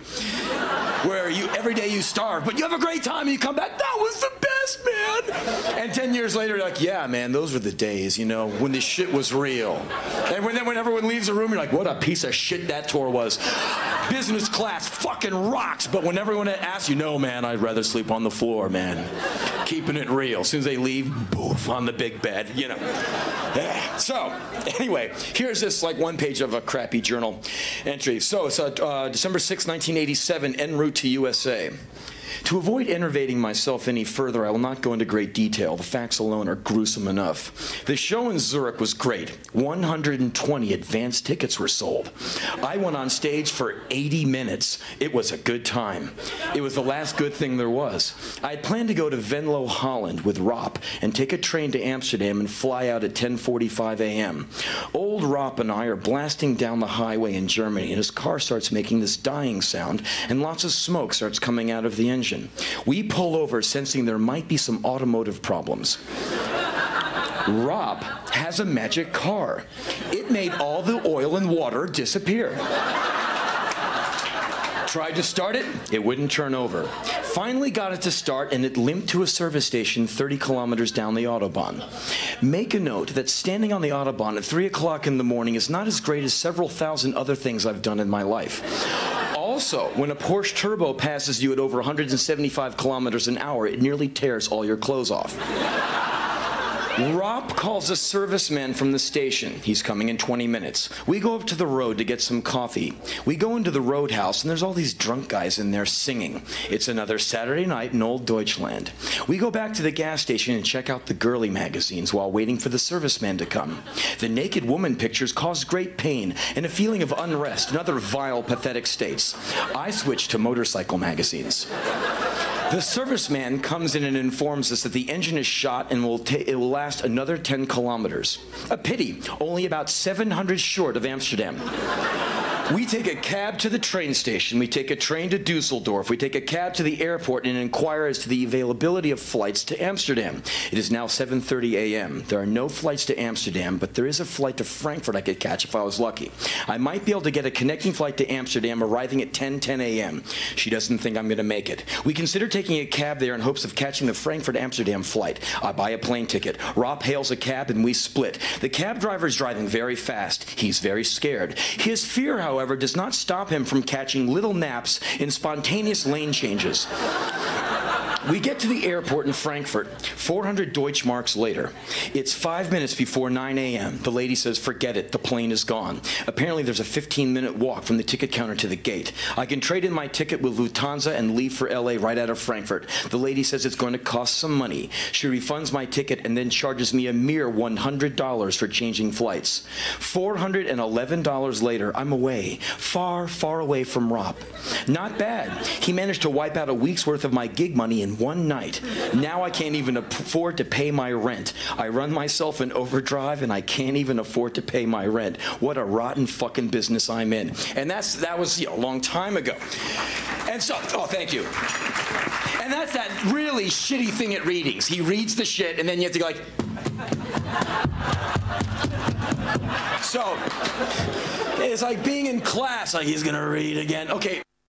where 1.04 1.28
you 1.28 1.46
every 1.48 1.74
day 1.74 1.88
you 1.88 2.02
starve, 2.02 2.44
but 2.44 2.58
you 2.58 2.62
have 2.66 2.72
a 2.72 2.82
great 2.82 3.02
time 3.02 3.22
and 3.22 3.30
you 3.30 3.38
come 3.38 3.54
back. 3.54 3.78
That 3.78 3.96
was 3.98 4.20
the 4.20 4.30
best, 4.40 4.84
man. 4.84 5.78
And 5.78 5.94
ten 5.94 6.14
years 6.14 6.34
later, 6.34 6.56
you're 6.56 6.64
like, 6.64 6.80
yeah, 6.80 7.06
man, 7.06 7.32
those 7.32 7.52
were 7.52 7.58
the 7.58 7.72
days, 7.72 8.18
you 8.18 8.24
know, 8.24 8.48
when 8.48 8.72
the 8.72 8.80
shit 8.80 9.12
was 9.12 9.32
real. 9.32 9.74
And 10.32 10.44
when 10.44 10.54
then 10.54 10.66
when 10.66 10.76
everyone 10.76 11.06
leaves 11.06 11.26
the 11.26 11.34
room, 11.34 11.50
you're 11.50 11.58
like, 11.58 11.72
what 11.72 11.86
a 11.86 11.94
piece 11.96 12.24
of 12.24 12.34
shit 12.34 12.68
that 12.68 12.88
tour 12.88 13.10
was. 13.10 13.38
Business 14.10 14.48
class 14.48 14.88
fucking 14.88 15.34
rocks. 15.34 15.86
But 15.86 16.04
when 16.04 16.18
everyone 16.18 16.48
asks 16.48 16.88
you, 16.88 16.96
no, 16.96 17.18
man, 17.18 17.44
I'd 17.44 17.60
rather 17.60 17.82
sleep 17.82 18.10
on 18.10 18.22
the 18.22 18.30
floor, 18.30 18.68
man. 18.68 18.96
Keeping 19.64 19.96
it 19.96 20.08
real. 20.10 20.40
As 20.40 20.48
soon 20.48 20.58
as 20.58 20.64
they 20.64 20.76
leave, 20.76 21.12
boof 21.30 21.68
on 21.68 21.86
the 21.86 21.92
big 21.92 22.20
bed, 22.22 22.50
you 22.54 22.68
know. 22.68 22.78
So 23.96 24.36
anyway, 24.80 25.12
here's 25.34 25.60
this 25.60 25.80
like 25.80 25.96
one 25.98 26.16
page 26.16 26.40
of 26.40 26.52
a 26.52 26.60
crappy 26.60 27.00
journal 27.00 27.40
entry. 27.84 28.18
So 28.18 28.46
it's. 28.46 28.58
Uh, 28.58 29.08
December 29.08 29.38
6, 29.38 29.68
1987, 29.68 30.58
en 30.58 30.76
route 30.76 30.96
to 30.96 31.08
USA. 31.08 31.70
To 32.44 32.58
avoid 32.58 32.88
enervating 32.88 33.40
myself 33.40 33.88
any 33.88 34.04
further, 34.04 34.44
I 34.44 34.50
will 34.50 34.58
not 34.58 34.82
go 34.82 34.92
into 34.92 35.06
great 35.06 35.32
detail. 35.32 35.76
The 35.76 35.82
facts 35.82 36.18
alone 36.18 36.46
are 36.46 36.56
gruesome 36.56 37.08
enough. 37.08 37.82
The 37.86 37.96
show 37.96 38.28
in 38.28 38.38
Zurich 38.38 38.78
was 38.78 38.92
great. 38.92 39.30
120 39.54 40.72
advance 40.74 41.22
tickets 41.22 41.58
were 41.58 41.68
sold. 41.68 42.10
I 42.62 42.76
went 42.76 42.96
on 42.96 43.08
stage 43.08 43.50
for 43.50 43.80
80 43.88 44.26
minutes. 44.26 44.78
It 45.00 45.14
was 45.14 45.32
a 45.32 45.38
good 45.38 45.64
time. 45.64 46.14
It 46.54 46.60
was 46.60 46.74
the 46.74 46.82
last 46.82 47.16
good 47.16 47.32
thing 47.32 47.56
there 47.56 47.70
was. 47.70 48.14
I 48.42 48.50
had 48.50 48.62
planned 48.62 48.88
to 48.88 48.94
go 48.94 49.08
to 49.08 49.16
Venlo, 49.16 49.66
Holland 49.66 50.20
with 50.20 50.38
Rop 50.38 50.78
and 51.00 51.14
take 51.14 51.32
a 51.32 51.38
train 51.38 51.72
to 51.72 51.82
Amsterdam 51.82 52.40
and 52.40 52.50
fly 52.50 52.88
out 52.88 53.04
at 53.04 53.14
10:45 53.14 54.00
a.m. 54.00 54.50
Old 54.92 55.24
Rop 55.24 55.60
and 55.60 55.72
I 55.72 55.86
are 55.86 55.96
blasting 55.96 56.56
down 56.56 56.80
the 56.80 56.86
highway 56.86 57.34
in 57.34 57.48
Germany 57.48 57.88
and 57.88 57.96
his 57.96 58.10
car 58.10 58.38
starts 58.38 58.70
making 58.70 59.00
this 59.00 59.16
dying 59.16 59.62
sound 59.62 60.02
and 60.28 60.42
lots 60.42 60.62
of 60.62 60.72
smoke 60.72 61.14
starts 61.14 61.38
coming 61.38 61.70
out 61.70 61.86
of 61.86 61.96
the 61.96 62.10
engine. 62.10 62.33
We 62.86 63.02
pull 63.02 63.36
over 63.36 63.62
sensing 63.62 64.04
there 64.04 64.18
might 64.18 64.48
be 64.48 64.56
some 64.56 64.84
automotive 64.84 65.42
problems. 65.42 65.98
Rob 67.48 68.02
has 68.30 68.60
a 68.60 68.64
magic 68.64 69.12
car. 69.12 69.64
It 70.10 70.30
made 70.30 70.52
all 70.54 70.82
the 70.82 71.06
oil 71.06 71.36
and 71.36 71.50
water 71.50 71.86
disappear. 71.86 72.56
Tried 74.86 75.16
to 75.16 75.24
start 75.24 75.56
it, 75.56 75.66
it 75.90 76.04
wouldn't 76.04 76.30
turn 76.30 76.54
over. 76.54 76.84
Finally 77.34 77.72
got 77.72 77.92
it 77.92 78.02
to 78.02 78.12
start 78.12 78.52
and 78.52 78.64
it 78.64 78.76
limped 78.76 79.08
to 79.08 79.22
a 79.22 79.26
service 79.26 79.66
station 79.66 80.06
30 80.06 80.38
kilometers 80.38 80.92
down 80.92 81.14
the 81.14 81.24
Autobahn. 81.24 81.82
Make 82.40 82.74
a 82.74 82.80
note 82.80 83.08
that 83.14 83.28
standing 83.28 83.72
on 83.72 83.82
the 83.82 83.88
Autobahn 83.88 84.36
at 84.36 84.44
3 84.44 84.66
o'clock 84.66 85.08
in 85.08 85.18
the 85.18 85.24
morning 85.24 85.56
is 85.56 85.68
not 85.68 85.88
as 85.88 85.98
great 85.98 86.22
as 86.22 86.32
several 86.32 86.68
thousand 86.68 87.16
other 87.16 87.34
things 87.34 87.66
I've 87.66 87.82
done 87.82 87.98
in 87.98 88.08
my 88.08 88.22
life. 88.22 88.62
Also, 89.54 89.86
when 89.94 90.10
a 90.10 90.16
Porsche 90.16 90.52
Turbo 90.56 90.92
passes 90.92 91.40
you 91.40 91.52
at 91.52 91.60
over 91.60 91.76
175 91.76 92.76
kilometers 92.76 93.28
an 93.28 93.38
hour, 93.38 93.68
it 93.68 93.80
nearly 93.80 94.08
tears 94.08 94.48
all 94.48 94.64
your 94.64 94.76
clothes 94.76 95.12
off. 95.12 95.32
Rob 96.96 97.56
calls 97.56 97.90
a 97.90 97.94
serviceman 97.94 98.72
from 98.72 98.92
the 98.92 99.00
station. 99.00 99.54
He's 99.64 99.82
coming 99.82 100.10
in 100.10 100.16
20 100.16 100.46
minutes. 100.46 100.88
We 101.08 101.18
go 101.18 101.34
up 101.34 101.44
to 101.48 101.56
the 101.56 101.66
road 101.66 101.98
to 101.98 102.04
get 102.04 102.22
some 102.22 102.40
coffee. 102.40 102.94
We 103.24 103.34
go 103.34 103.56
into 103.56 103.72
the 103.72 103.80
roadhouse, 103.80 104.42
and 104.42 104.48
there's 104.48 104.62
all 104.62 104.74
these 104.74 104.94
drunk 104.94 105.28
guys 105.28 105.58
in 105.58 105.72
there 105.72 105.86
singing. 105.86 106.42
It's 106.70 106.86
another 106.86 107.18
Saturday 107.18 107.66
night 107.66 107.94
in 107.94 108.02
Old 108.02 108.26
Deutschland. 108.26 108.92
We 109.26 109.38
go 109.38 109.50
back 109.50 109.74
to 109.74 109.82
the 109.82 109.90
gas 109.90 110.22
station 110.22 110.54
and 110.54 110.64
check 110.64 110.88
out 110.88 111.06
the 111.06 111.14
girly 111.14 111.50
magazines 111.50 112.14
while 112.14 112.30
waiting 112.30 112.58
for 112.58 112.68
the 112.68 112.76
serviceman 112.76 113.38
to 113.38 113.46
come. 113.46 113.82
The 114.20 114.28
naked 114.28 114.64
woman 114.64 114.94
pictures 114.94 115.32
cause 115.32 115.64
great 115.64 115.98
pain 115.98 116.36
and 116.54 116.64
a 116.64 116.68
feeling 116.68 117.02
of 117.02 117.12
unrest 117.18 117.70
and 117.70 117.78
other 117.78 117.98
vile, 117.98 118.42
pathetic 118.42 118.86
states. 118.86 119.34
I 119.74 119.90
switch 119.90 120.28
to 120.28 120.38
motorcycle 120.38 120.98
magazines. 120.98 121.66
The 122.74 122.80
serviceman 122.80 123.62
comes 123.62 123.94
in 123.94 124.02
and 124.02 124.16
informs 124.16 124.72
us 124.72 124.82
that 124.82 124.92
the 124.92 125.08
engine 125.08 125.38
is 125.38 125.46
shot 125.46 125.92
and 125.92 126.02
will 126.02 126.18
ta- 126.18 126.42
it 126.44 126.56
will 126.56 126.70
last 126.70 127.04
another 127.04 127.38
10 127.38 127.66
kilometers. 127.66 128.38
A 128.68 128.76
pity, 128.76 129.22
only 129.38 129.64
about 129.64 129.88
700 129.88 130.58
short 130.58 130.96
of 130.96 131.06
Amsterdam. 131.06 131.54
We 132.72 132.86
take 132.86 133.06
a 133.06 133.14
cab 133.14 133.58
to 133.58 133.68
the 133.68 133.78
train 133.78 134.14
station. 134.14 134.58
We 134.58 134.68
take 134.68 134.90
a 134.90 134.96
train 134.96 135.28
to 135.30 135.38
Dusseldorf. 135.38 136.08
We 136.08 136.16
take 136.16 136.34
a 136.34 136.40
cab 136.40 136.72
to 136.74 136.82
the 136.82 137.02
airport 137.02 137.46
and 137.46 137.58
inquire 137.58 138.06
as 138.06 138.20
to 138.20 138.28
the 138.30 138.42
availability 138.42 139.10
of 139.10 139.20
flights 139.20 139.64
to 139.64 139.82
Amsterdam. 139.82 140.42
It 140.72 140.78
is 140.78 140.90
now 140.90 141.06
7:30 141.06 141.74
a.m. 141.74 142.24
There 142.26 142.40
are 142.40 142.46
no 142.46 142.70
flights 142.70 143.04
to 143.06 143.20
Amsterdam, 143.20 143.76
but 143.76 143.92
there 143.92 144.06
is 144.06 144.18
a 144.18 144.24
flight 144.24 144.56
to 144.56 144.64
Frankfurt 144.64 145.14
I 145.14 145.20
could 145.20 145.40
catch 145.40 145.66
if 145.66 145.76
I 145.76 145.82
was 145.82 146.00
lucky. 146.00 146.32
I 146.66 146.78
might 146.78 147.04
be 147.04 147.12
able 147.12 147.20
to 147.22 147.30
get 147.30 147.44
a 147.44 147.50
connecting 147.50 147.92
flight 147.92 148.16
to 148.16 148.32
Amsterdam 148.32 148.82
arriving 148.82 149.20
at 149.20 149.32
10:10 149.32 149.80
a.m. 149.80 150.24
She 150.56 150.70
doesn't 150.70 150.98
think 150.98 151.18
I'm 151.18 151.28
going 151.28 151.36
to 151.36 151.42
make 151.42 151.68
it. 151.68 151.84
We 152.06 152.14
consider 152.14 152.48
taking 152.48 152.80
a 152.80 152.86
cab 152.86 153.18
there 153.18 153.34
in 153.34 153.42
hopes 153.42 153.66
of 153.66 153.74
catching 153.74 154.06
the 154.06 154.14
Frankfurt 154.14 154.56
Amsterdam 154.56 155.02
flight. 155.02 155.38
I 155.62 155.72
buy 155.72 155.90
a 155.90 155.98
plane 155.98 156.26
ticket. 156.26 156.56
Rob 156.76 157.02
hails 157.02 157.30
a 157.30 157.36
cab 157.36 157.68
and 157.68 157.84
we 157.84 157.92
split. 157.92 158.38
The 158.62 158.70
cab 158.70 159.00
driver 159.00 159.26
is 159.26 159.36
driving 159.36 159.68
very 159.68 159.96
fast. 159.96 160.48
He's 160.48 160.78
very 160.78 161.04
scared. 161.04 161.58
His 161.58 162.06
fear, 162.06 162.38
however, 162.38 162.53
does 162.76 162.96
not 162.96 163.14
stop 163.14 163.50
him 163.50 163.64
from 163.64 163.82
catching 163.82 164.32
little 164.32 164.54
naps 164.54 165.00
in 165.18 165.30
spontaneous 165.30 166.06
lane 166.06 166.32
changes. 166.32 166.86
We 168.30 168.40
get 168.40 168.58
to 168.60 168.68
the 168.68 168.86
airport 168.86 169.26
in 169.26 169.34
Frankfurt, 169.34 170.00
400 170.00 170.72
Deutschmarks 170.72 171.36
later. 171.36 171.72
It's 172.14 172.32
five 172.32 172.72
minutes 172.72 172.94
before 172.94 173.28
9 173.28 173.58
a.m. 173.58 173.98
The 173.98 174.10
lady 174.10 174.34
says, 174.34 174.58
Forget 174.58 174.96
it, 174.96 175.12
the 175.12 175.18
plane 175.18 175.52
is 175.52 175.62
gone. 175.62 176.00
Apparently, 176.26 176.62
there's 176.62 176.80
a 176.80 176.84
15 176.84 177.34
minute 177.34 177.56
walk 177.56 177.82
from 177.82 177.98
the 177.98 178.02
ticket 178.02 178.32
counter 178.32 178.54
to 178.54 178.66
the 178.66 178.76
gate. 178.76 179.12
I 179.36 179.44
can 179.44 179.60
trade 179.60 179.84
in 179.84 179.92
my 179.92 180.06
ticket 180.06 180.40
with 180.40 180.56
Lufthansa 180.56 181.14
and 181.14 181.34
leave 181.34 181.52
for 181.52 181.68
LA 181.68 181.96
right 181.98 182.16
out 182.16 182.30
of 182.30 182.38
Frankfurt. 182.38 182.88
The 183.10 183.18
lady 183.18 183.42
says 183.42 183.66
it's 183.66 183.76
going 183.76 183.92
to 183.92 183.98
cost 183.98 184.38
some 184.38 184.56
money. 184.56 184.88
She 185.12 185.26
refunds 185.26 185.70
my 185.70 185.84
ticket 185.84 186.24
and 186.24 186.34
then 186.34 186.48
charges 186.48 186.94
me 186.94 187.08
a 187.08 187.12
mere 187.12 187.50
$100 187.50 188.56
for 188.56 188.68
changing 188.68 189.12
flights. 189.12 189.66
$411 189.98 191.62
later, 191.62 191.94
I'm 191.94 192.12
away, 192.12 192.56
far, 192.78 193.28
far 193.28 193.60
away 193.60 193.84
from 193.84 194.10
Rob. 194.10 194.36
Not 194.88 195.18
bad. 195.18 195.66
He 195.66 195.92
managed 195.92 196.22
to 196.22 196.30
wipe 196.30 196.56
out 196.56 196.70
a 196.70 196.74
week's 196.74 197.06
worth 197.06 197.26
of 197.26 197.32
my 197.34 197.48
gig 197.48 197.76
money 197.76 198.02
one 198.18 198.48
night. 198.48 198.80
Now 199.14 199.42
I 199.42 199.50
can't 199.50 199.74
even 199.74 199.96
afford 199.96 200.56
to 200.58 200.64
pay 200.64 200.90
my 200.90 201.12
rent. 201.12 201.52
I 201.76 201.88
run 201.88 202.12
myself 202.12 202.60
in 202.60 202.72
overdrive 202.72 203.42
and 203.42 203.52
I 203.52 203.60
can't 203.60 203.96
even 203.96 204.18
afford 204.18 204.54
to 204.56 204.62
pay 204.62 204.86
my 204.86 205.06
rent. 205.06 205.40
What 205.60 205.76
a 205.78 205.84
rotten 205.84 206.26
fucking 206.26 206.68
business 206.68 207.10
I'm 207.10 207.32
in. 207.32 207.52
And 207.76 207.90
that's 207.90 208.16
that 208.16 208.38
was 208.38 208.60
you 208.60 208.66
know, 208.66 208.74
a 208.74 208.76
long 208.76 209.00
time 209.00 209.36
ago. 209.36 209.56
And 210.48 210.62
so, 210.62 210.76
oh, 210.94 211.06
thank 211.06 211.32
you. 211.32 211.44
And 212.62 212.72
that's 212.72 212.92
that 212.92 213.10
really 213.32 213.66
shitty 213.66 214.10
thing 214.10 214.34
at 214.34 214.44
readings. 214.44 214.86
He 214.86 215.00
reads 215.00 215.36
the 215.36 215.44
shit 215.44 215.78
and 215.78 215.88
then 215.88 215.98
you 215.98 216.04
have 216.04 216.12
to 216.12 216.18
go 216.18 216.26
like 216.26 216.42
So, 220.04 220.38
it's 221.58 221.82
like 221.82 222.04
being 222.04 222.26
in 222.26 222.40
class, 222.40 222.94
like 222.94 223.06
he's 223.06 223.22
gonna 223.22 223.48
read 223.48 223.78
again. 223.78 224.10
Okay. 224.10 224.42